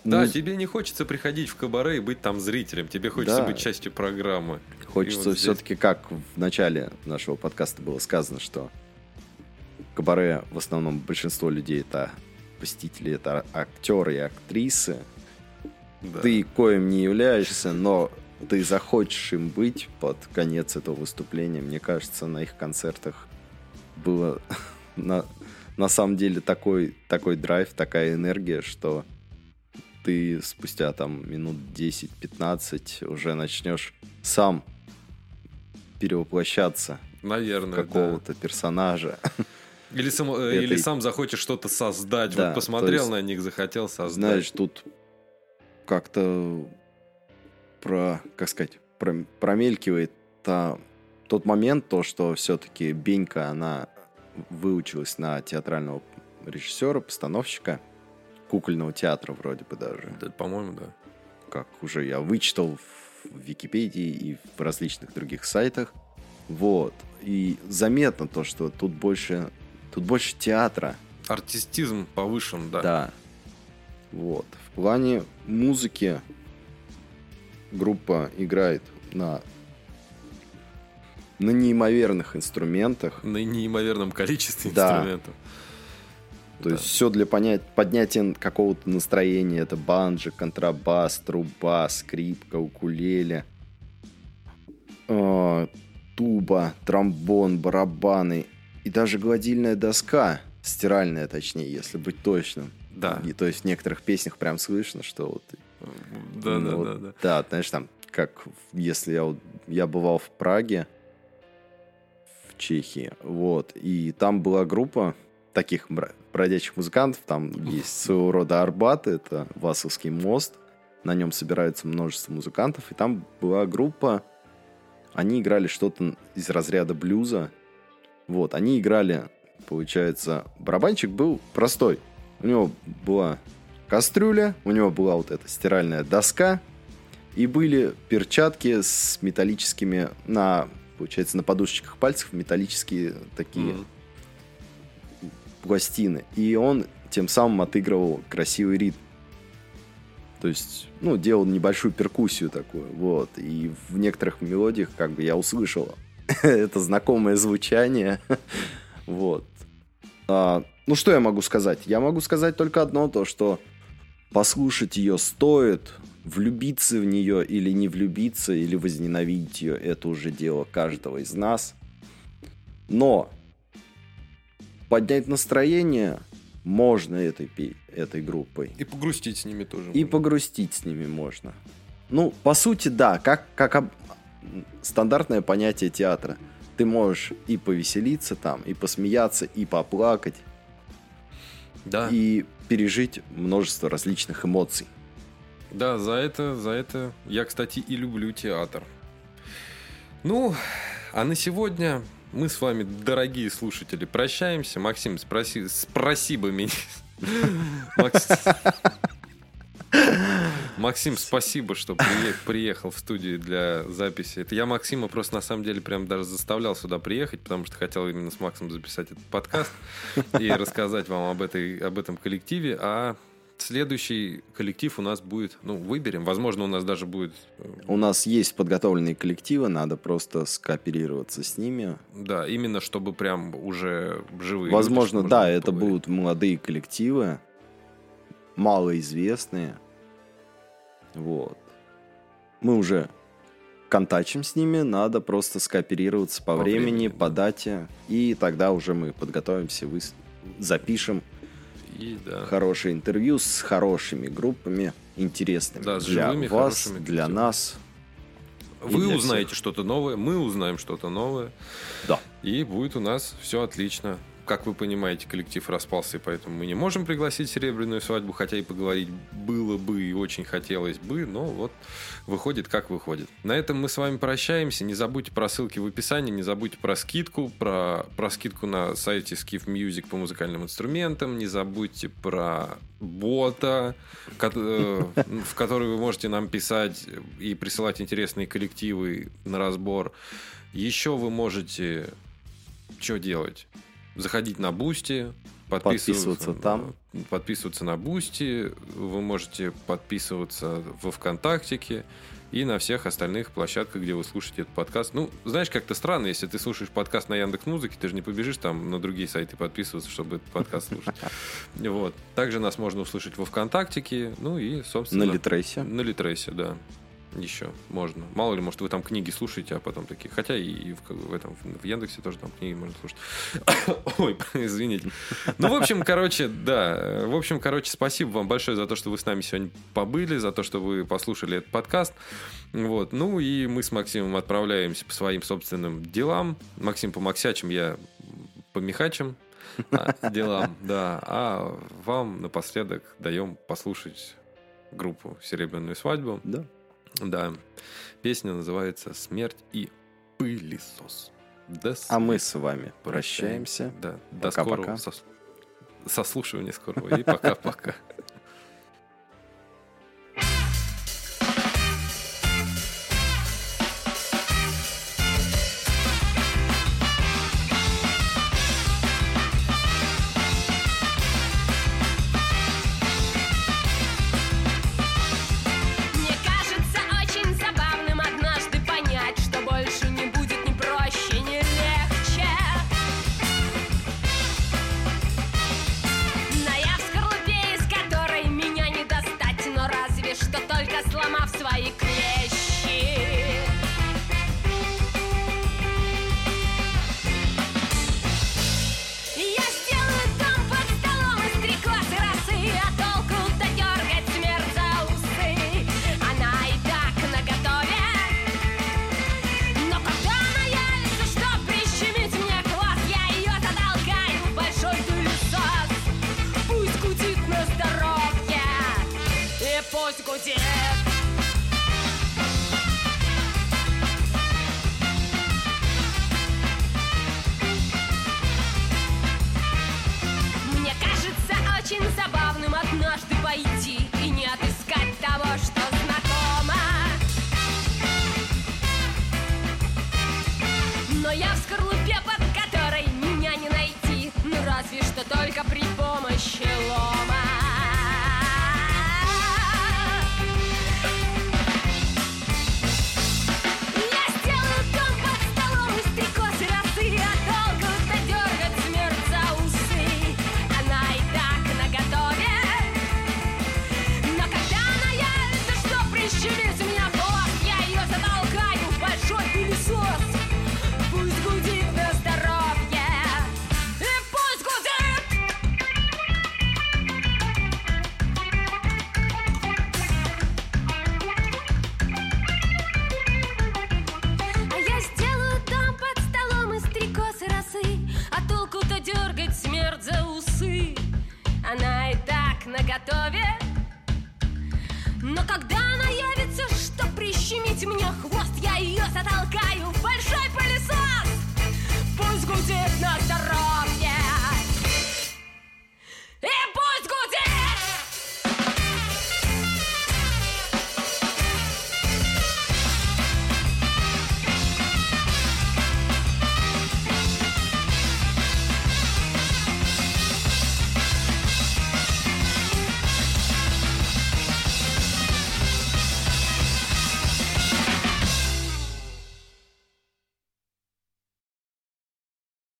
Да, 0.02 0.22
ну, 0.22 0.26
тебе 0.26 0.56
не 0.56 0.66
хочется 0.66 1.04
приходить 1.04 1.48
в 1.48 1.54
кабаре 1.54 1.98
и 1.98 2.00
быть 2.00 2.20
там 2.20 2.40
зрителем. 2.40 2.88
Тебе 2.88 3.10
хочется 3.10 3.42
Да. 3.42 3.46
быть 3.46 3.58
частью 3.58 3.92
программы. 3.92 4.58
Хочется 4.88 5.28
вот 5.28 5.38
здесь- 5.38 5.42
все-таки, 5.42 5.76
как 5.76 6.10
в 6.10 6.20
начале 6.36 6.90
нашего 7.06 7.36
подкаста 7.36 7.80
было 7.80 8.00
сказано, 8.00 8.40
что 8.40 8.72
кабаре 9.94 10.42
в 10.50 10.58
основном 10.58 10.98
большинство 10.98 11.48
людей 11.48 11.82
это 11.82 12.10
посетители 12.58 13.12
это 13.12 13.46
актеры 13.52 14.14
и 14.16 14.18
актрисы. 14.18 14.96
Да. 16.02 16.18
Ты 16.22 16.42
коим 16.42 16.88
не 16.88 17.04
являешься, 17.04 17.72
но 17.72 18.10
ты 18.44 18.62
захочешь 18.62 19.32
им 19.32 19.48
быть 19.48 19.88
под 20.00 20.16
конец 20.32 20.76
этого 20.76 20.94
выступления. 20.94 21.60
Мне 21.60 21.80
кажется, 21.80 22.26
на 22.26 22.42
их 22.42 22.56
концертах 22.56 23.26
было 23.96 24.40
на, 24.96 25.24
на 25.76 25.88
самом 25.88 26.16
деле 26.16 26.40
такой, 26.40 26.96
такой 27.08 27.36
драйв, 27.36 27.72
такая 27.74 28.14
энергия, 28.14 28.60
что 28.62 29.04
ты 30.04 30.40
спустя 30.42 30.92
там 30.92 31.28
минут 31.30 31.56
10-15 31.74 33.06
уже 33.06 33.34
начнешь 33.34 33.94
сам 34.22 34.62
перевоплощаться 35.98 36.98
Наверное, 37.22 37.74
какого-то 37.74 38.34
персонажа. 38.34 39.18
да. 39.22 39.30
Или, 39.94 40.10
сам, 40.10 40.34
э, 40.34 40.34
этой- 40.34 40.64
или 40.64 40.76
сам 40.76 41.00
захочешь 41.00 41.38
что-то 41.38 41.68
создать. 41.68 42.34
Да, 42.34 42.48
вот 42.48 42.56
посмотрел 42.56 43.02
есть, 43.02 43.10
на 43.10 43.22
них, 43.22 43.40
захотел 43.40 43.88
создать. 43.88 44.14
Знаешь, 44.14 44.50
тут 44.50 44.82
как-то 45.86 46.66
про, 47.84 48.20
как 48.36 48.48
сказать, 48.48 48.80
про- 48.98 49.24
промелькивает 49.38 50.10
та- 50.42 50.78
тот 51.28 51.44
момент, 51.44 51.86
то, 51.88 52.02
что 52.02 52.34
все-таки 52.34 52.92
Бенька, 52.92 53.48
она 53.50 53.88
выучилась 54.50 55.18
на 55.18 55.40
театрального 55.42 56.02
режиссера, 56.46 57.00
постановщика, 57.00 57.80
кукольного 58.48 58.92
театра 58.92 59.32
вроде 59.34 59.64
бы 59.68 59.76
даже. 59.76 60.12
Да, 60.20 60.30
по-моему, 60.30 60.72
да. 60.72 60.94
как 61.50 61.68
уже 61.82 62.04
я 62.04 62.20
вычитал 62.20 62.76
в 62.76 63.38
Википедии 63.38 64.10
и 64.10 64.36
в 64.56 64.60
различных 64.60 65.12
других 65.12 65.44
сайтах. 65.44 65.92
Вот. 66.48 66.94
И 67.20 67.58
заметно 67.68 68.26
то, 68.26 68.44
что 68.44 68.70
тут 68.70 68.92
больше, 68.92 69.50
тут 69.92 70.04
больше 70.04 70.34
театра. 70.36 70.96
Артистизм 71.28 72.06
повышен, 72.14 72.70
да. 72.70 72.82
Да. 72.82 73.10
Вот. 74.12 74.46
В 74.66 74.70
плане 74.72 75.22
музыки 75.46 76.20
группа 77.74 78.30
играет 78.36 78.82
на 79.12 79.40
на 81.40 81.50
неимоверных 81.50 82.36
инструментах. 82.36 83.22
На 83.24 83.38
неимоверном 83.44 84.12
количестве 84.12 84.70
Да. 84.70 84.96
инструментов. 84.98 85.34
То 86.62 86.68
Да. 86.68 86.76
есть 86.76 86.84
все 86.84 87.10
для 87.10 87.26
понять, 87.26 87.60
поднятия 87.74 88.34
какого-то 88.38 88.88
настроения. 88.88 89.58
Это 89.58 89.76
банджо, 89.76 90.30
контрабас, 90.30 91.18
труба, 91.18 91.88
скрипка, 91.88 92.56
укулеле, 92.56 93.44
э, 95.08 95.66
туба, 96.16 96.74
тромбон, 96.86 97.58
барабаны 97.58 98.46
и 98.84 98.90
даже 98.90 99.18
гладильная 99.18 99.74
доска, 99.76 100.40
стиральная 100.62 101.26
точнее, 101.26 101.70
если 101.70 101.98
быть 101.98 102.22
точным. 102.22 102.70
Да. 102.94 103.20
И, 103.26 103.32
то 103.32 103.44
есть 103.44 103.62
в 103.62 103.64
некоторых 103.64 104.02
песнях 104.02 104.38
прям 104.38 104.58
слышно, 104.58 105.02
что 105.02 105.26
вот... 105.26 105.42
Да, 106.34 106.58
ну, 106.58 106.70
да, 106.70 106.76
вот, 106.76 106.84
да, 106.84 106.94
да. 106.94 107.14
Да, 107.22 107.46
знаешь, 107.48 107.70
там, 107.70 107.88
как 108.10 108.44
если 108.72 109.12
я, 109.12 109.36
я 109.66 109.86
бывал 109.86 110.18
в 110.18 110.30
Праге, 110.30 110.86
в 112.48 112.58
Чехии, 112.58 113.12
вот, 113.22 113.72
и 113.74 114.12
там 114.12 114.42
была 114.42 114.64
группа 114.64 115.14
таких 115.52 115.88
бродячих 116.32 116.76
музыкантов, 116.76 117.22
там 117.26 117.50
есть 117.64 118.00
своего 118.00 118.32
рода 118.32 118.62
Арбат, 118.62 119.06
это 119.06 119.46
Васовский 119.54 120.10
мост, 120.10 120.54
на 121.04 121.14
нем 121.14 121.32
собирается 121.32 121.86
множество 121.86 122.32
музыкантов, 122.32 122.90
и 122.90 122.94
там 122.94 123.24
была 123.40 123.66
группа, 123.66 124.22
они 125.12 125.40
играли 125.40 125.66
что-то 125.66 126.14
из 126.34 126.50
разряда 126.50 126.94
блюза, 126.94 127.50
вот, 128.26 128.54
они 128.54 128.80
играли, 128.80 129.28
получается, 129.66 130.44
барабанчик 130.58 131.10
был 131.10 131.40
простой, 131.52 132.00
у 132.40 132.46
него 132.46 132.70
была 133.06 133.38
кастрюля, 133.88 134.54
у 134.64 134.70
него 134.72 134.90
была 134.90 135.16
вот 135.16 135.30
эта 135.30 135.48
стиральная 135.48 136.04
доска, 136.04 136.60
и 137.36 137.46
были 137.46 137.94
перчатки 138.08 138.80
с 138.82 139.18
металлическими 139.22 140.10
на, 140.26 140.68
получается, 140.98 141.36
на 141.36 141.42
подушечках 141.42 141.96
пальцев 141.96 142.32
металлические 142.32 143.14
такие 143.36 143.74
Мгм. 143.74 143.86
пластины. 145.62 146.24
И 146.36 146.54
он 146.54 146.86
тем 147.10 147.28
самым 147.28 147.62
отыгрывал 147.62 148.20
красивый 148.28 148.78
ритм. 148.78 148.98
То 150.40 150.48
есть, 150.48 150.88
ну, 151.00 151.16
делал 151.16 151.44
небольшую 151.46 151.92
перкуссию 151.92 152.50
такую, 152.50 152.86
вот. 152.92 153.30
И 153.36 153.72
в 153.88 153.96
некоторых 153.98 154.40
мелодиях, 154.42 154.90
как 154.96 155.12
бы, 155.12 155.22
я 155.22 155.36
услышал 155.36 155.94
это 156.42 156.80
знакомое 156.80 157.36
звучание, 157.36 158.20
вот. 159.06 159.44
А, 160.28 160.62
ну, 160.86 160.94
что 160.94 161.12
я 161.12 161.20
могу 161.20 161.40
сказать? 161.40 161.80
Я 161.86 161.98
могу 162.00 162.20
сказать 162.20 162.56
только 162.56 162.82
одно, 162.82 163.08
то, 163.08 163.24
что 163.24 163.58
послушать 164.34 164.96
ее 164.96 165.16
стоит, 165.16 165.94
влюбиться 166.24 166.98
в 166.98 167.04
нее 167.04 167.46
или 167.46 167.70
не 167.70 167.86
влюбиться, 167.88 168.52
или 168.52 168.74
возненавидеть 168.74 169.62
ее, 169.62 169.76
это 169.76 170.08
уже 170.08 170.30
дело 170.32 170.66
каждого 170.70 171.18
из 171.18 171.32
нас. 171.34 171.74
Но 172.88 173.30
поднять 174.88 175.28
настроение 175.28 176.18
можно 176.64 177.14
этой, 177.14 177.48
этой 177.94 178.22
группой. 178.22 178.72
И 178.76 178.84
погрустить 178.84 179.38
с 179.38 179.44
ними 179.44 179.62
тоже. 179.62 179.92
И 179.92 179.98
можно. 180.00 180.10
погрустить 180.10 180.74
с 180.74 180.84
ними 180.84 181.06
можно. 181.06 181.54
Ну, 182.10 182.34
по 182.42 182.54
сути, 182.54 182.88
да, 182.88 183.18
как, 183.18 183.46
как 183.54 183.76
об- 183.76 183.92
стандартное 184.82 185.42
понятие 185.42 185.90
театра. 185.90 186.36
Ты 186.76 186.84
можешь 186.84 187.32
и 187.46 187.56
повеселиться 187.56 188.34
там, 188.34 188.62
и 188.62 188.74
посмеяться, 188.74 189.44
и 189.44 189.64
поплакать, 189.64 190.34
Да. 191.84 192.08
и 192.10 192.44
пережить 192.68 193.20
множество 193.36 193.90
различных 193.90 194.44
эмоций. 194.44 194.86
Да, 195.70 195.98
за 195.98 196.12
это, 196.12 196.54
за 196.54 196.70
это 196.70 197.12
я, 197.26 197.44
кстати, 197.44 197.80
и 197.80 197.96
люблю 197.96 198.32
театр. 198.32 198.82
Ну, 200.22 200.54
а 201.12 201.24
на 201.24 201.34
сегодня 201.34 202.02
мы 202.32 202.48
с 202.48 202.60
вами, 202.60 202.84
дорогие 202.84 203.50
слушатели, 203.50 204.04
прощаемся. 204.04 204.80
Максим, 204.80 205.18
спроси, 205.18 205.68
спроси 205.68 206.36
бы 206.36 206.52
меня. 206.52 206.70
Макс- 210.76 210.78
Максим, 210.78 211.16
спасибо, 211.16 211.74
что 211.74 211.94
прие- 211.94 212.34
приехал 212.46 212.90
в 212.90 212.98
студию 212.98 213.38
для 213.38 213.84
записи. 213.88 214.40
Это 214.40 214.54
я 214.54 214.66
Максима 214.66 215.08
просто 215.08 215.34
на 215.36 215.40
самом 215.40 215.64
деле 215.64 215.80
прям 215.80 216.06
даже 216.06 216.24
заставлял 216.24 216.74
сюда 216.76 216.98
приехать, 216.98 217.40
потому 217.40 217.64
что 217.64 217.76
хотел 217.76 218.08
именно 218.08 218.30
с 218.30 218.40
Максом 218.40 218.70
записать 218.70 219.10
этот 219.12 219.24
подкаст 219.24 219.70
и 220.38 220.48
рассказать 220.50 221.08
вам 221.08 221.30
об, 221.30 221.42
этой, 221.42 221.78
об 221.78 221.98
этом 221.98 222.16
коллективе. 222.16 222.76
А 222.80 223.16
следующий 223.58 224.42
коллектив 224.54 224.98
у 224.98 225.02
нас 225.02 225.20
будет, 225.20 225.58
ну, 225.62 225.76
выберем. 225.76 226.24
Возможно, 226.24 226.64
у 226.64 226.66
нас 226.68 226.84
даже 226.84 227.06
будет, 227.06 227.32
э, 227.58 227.68
У 227.86 227.96
нас 227.96 228.26
есть 228.26 228.56
подготовленные 228.56 229.14
коллективы, 229.14 229.68
надо 229.68 229.96
просто 229.96 230.44
скооперироваться 230.44 231.42
с 231.44 231.56
ними. 231.56 231.96
да, 232.14 232.46
именно 232.48 232.80
чтобы 232.80 233.12
прям 233.12 233.54
уже 233.54 234.24
живые. 234.40 234.64
люди, 234.66 234.74
Возможно, 234.74 235.20
чтобы 235.20 235.28
да, 235.28 235.48
это 235.48 235.66
поговорить. 235.66 235.88
будут 235.88 236.06
молодые 236.08 236.58
коллективы, 236.58 237.38
малоизвестные. 238.56 239.78
Вот. 241.14 241.56
Мы 242.60 242.76
уже 242.76 243.08
контачим 243.88 244.42
с 244.42 244.56
ними, 244.56 244.80
надо 244.80 245.20
просто 245.20 245.60
скооперироваться 245.60 246.42
по, 246.42 246.56
По 246.56 246.62
времени, 246.62 246.82
времени, 246.82 247.08
по 247.08 247.28
да. 247.28 247.46
дате, 247.46 247.88
и 248.08 248.34
тогда 248.34 248.72
уже 248.72 248.94
мы 248.94 249.12
подготовимся, 249.12 249.86
выс- 249.86 250.12
запишем 250.58 251.22
И, 251.98 252.18
да. 252.24 252.44
хорошее 252.46 252.94
интервью 252.94 253.38
с 253.38 253.60
хорошими 253.60 254.26
группами, 254.26 254.92
интересными 255.16 255.84
Да, 255.84 256.00
с 256.00 256.06
для 256.06 256.30
живыми, 256.30 256.46
вас, 256.48 256.86
для 256.86 256.94
коллективами. 256.98 257.32
нас. 257.32 257.76
Вы 258.82 259.04
для 259.06 259.16
узнаете 259.16 259.46
всех. 259.48 259.58
что-то 259.58 259.84
новое, 259.84 260.16
мы 260.16 260.38
узнаем 260.38 260.76
что-то 260.78 261.08
новое. 261.08 261.50
Да. 262.08 262.18
И 262.42 262.64
будет 262.64 262.96
у 262.96 263.00
нас 263.00 263.34
все 263.40 263.62
отлично. 263.62 264.18
Как 264.46 264.66
вы 264.66 264.74
понимаете, 264.74 265.26
коллектив 265.28 265.68
распался, 265.70 266.18
и 266.18 266.20
поэтому 266.20 266.56
мы 266.56 266.66
не 266.66 266.74
можем 266.74 267.06
пригласить 267.06 267.50
серебряную 267.50 268.00
свадьбу, 268.00 268.32
хотя 268.32 268.58
и 268.58 268.62
поговорить 268.62 269.08
было 269.32 269.78
бы 269.78 270.02
и 270.02 270.12
очень 270.12 270.44
хотелось 270.44 270.98
бы, 270.98 271.24
но 271.24 271.44
вот 271.44 271.72
выходит 272.26 272.68
как 272.68 272.90
выходит. 272.90 273.28
На 273.42 273.52
этом 273.52 273.80
мы 273.80 273.88
с 273.88 273.96
вами 273.96 274.18
прощаемся. 274.18 274.84
Не 274.84 274.94
забудьте 274.94 275.32
про 275.32 275.48
ссылки 275.48 275.78
в 275.78 275.86
описании, 275.86 276.30
не 276.30 276.42
забудьте 276.42 276.78
про 276.78 276.96
скидку, 276.96 277.50
про, 277.58 278.06
про 278.16 278.30
скидку 278.30 278.66
на 278.66 278.94
сайте 278.96 279.34
Skiff 279.34 279.66
Music 279.66 280.08
по 280.08 280.16
музыкальным 280.16 280.64
инструментам, 280.64 281.38
не 281.38 281.46
забудьте 281.46 282.08
про 282.08 282.78
бота, 283.00 283.94
э, 284.40 285.04
в 285.26 285.54
который 285.54 285.88
вы 285.88 285.96
можете 285.96 286.28
нам 286.28 286.48
писать 286.48 287.06
и 287.38 287.54
присылать 287.54 288.00
интересные 288.00 288.46
коллективы 288.46 289.28
на 289.44 289.58
разбор. 289.58 290.12
Еще 290.72 291.16
вы 291.16 291.30
можете 291.30 292.10
что 293.00 293.18
делать? 293.18 293.66
Заходить 294.16 294.58
на 294.58 294.72
Бусти, 294.72 295.32
подписываться, 295.68 296.28
Подписываться 296.28 296.54
там. 296.54 296.94
подписываться 297.30 297.84
на 297.84 297.96
Бусти, 297.96 298.72
вы 298.94 299.20
можете 299.20 299.72
подписываться 299.86 300.82
во 301.02 301.10
ВКонтактике 301.10 302.04
и 302.52 302.64
на 302.64 302.78
всех 302.78 303.06
остальных 303.06 303.50
площадках, 303.50 304.00
где 304.02 304.14
вы 304.14 304.22
слушаете 304.22 304.62
этот 304.62 304.74
подкаст. 304.74 305.12
Ну, 305.14 305.30
знаешь, 305.44 305.70
как-то 305.70 305.94
странно, 305.94 306.28
если 306.28 306.46
ты 306.46 306.60
слушаешь 306.60 306.90
подкаст 306.90 307.28
на 307.28 307.34
Яндекс 307.34 307.66
Музыке, 307.66 307.96
ты 308.00 308.08
же 308.08 308.14
не 308.14 308.22
побежишь 308.22 308.58
там 308.58 308.90
на 308.90 309.00
другие 309.00 309.26
сайты 309.26 309.56
подписываться, 309.56 310.08
чтобы 310.08 310.36
этот 310.36 310.48
подкаст 310.52 310.88
слушать. 310.88 311.16
Вот. 311.76 312.14
Также 312.36 312.60
нас 312.60 312.78
можно 312.78 313.00
услышать 313.00 313.36
во 313.36 313.44
ВКонтактике, 313.44 314.34
ну 314.38 314.58
и, 314.58 314.82
собственно... 314.84 315.26
На 315.26 315.32
Литресе. 315.32 315.82
На 315.82 316.02
Литресе, 316.02 316.52
да. 316.52 316.76
Еще 317.36 317.70
можно. 317.90 318.24
Мало 318.34 318.54
ли, 318.54 318.60
может, 318.60 318.80
вы 318.80 318.88
там 318.88 319.02
книги 319.02 319.30
слушаете, 319.30 319.76
а 319.76 319.80
потом 319.80 320.06
такие. 320.06 320.30
Хотя 320.30 320.56
и 320.56 320.92
в, 320.92 321.10
в 321.10 321.34
этом 321.34 321.56
в 321.56 321.84
Яндексе 321.84 322.22
тоже 322.22 322.38
там 322.38 322.50
книги 322.58 322.74
можно 322.74 322.94
слушать. 323.00 323.16
Ой, 324.18 324.36
извините. 324.54 325.10
Ну, 325.58 325.68
в 325.68 325.74
общем, 325.74 326.02
короче, 326.02 326.48
да. 326.48 327.26
В 327.26 327.34
общем, 327.34 327.60
короче, 327.60 327.90
спасибо 327.90 328.30
вам 328.30 328.48
большое 328.48 328.76
за 328.76 328.86
то, 328.86 328.96
что 328.96 329.10
вы 329.10 329.18
с 329.18 329.26
нами 329.26 329.40
сегодня 329.40 329.70
побыли, 329.94 330.36
за 330.36 330.52
то, 330.52 330.62
что 330.62 330.80
вы 330.80 331.04
послушали 331.04 331.58
этот 331.58 331.70
подкаст. 331.70 332.12
Вот. 332.72 333.12
Ну 333.12 333.40
и 333.40 333.66
мы 333.66 333.82
с 333.82 333.92
Максимом 333.92 334.36
отправляемся 334.36 335.04
по 335.04 335.12
своим 335.12 335.42
собственным 335.42 336.04
делам. 336.04 336.56
Максим 336.76 337.12
по 337.12 337.20
Максячим, 337.20 337.68
я 337.68 337.96
по 338.72 338.78
Михачам 338.78 339.36
а, 339.90 340.30
делам, 340.30 340.74
да. 340.82 341.20
А 341.22 341.78
вам 342.04 342.42
напоследок 342.42 343.02
даем 343.18 343.56
послушать 343.68 344.34
группу 344.92 345.36
«Серебряную 345.42 345.96
свадьбу». 345.96 346.40
Да. 346.44 346.64
Да. 347.20 347.54
Песня 348.22 348.52
называется 348.52 349.14
«Смерть 349.14 349.56
и 349.72 349.90
пылесос». 350.38 351.30
До 351.68 351.94
А 352.08 352.18
мы 352.18 352.38
с 352.38 352.54
вами 352.54 352.92
прощаемся. 353.02 353.92
Да. 354.02 354.18
До 354.30 354.50
Пока-пока. 354.50 354.62
скорого 354.62 354.92
сос- 354.96 355.22
сослушивания 356.06 356.72
скорого. 356.72 357.16
И 357.16 357.22
пока-пока. 357.22 357.94
И 420.10 420.22
пусть 420.22 421.13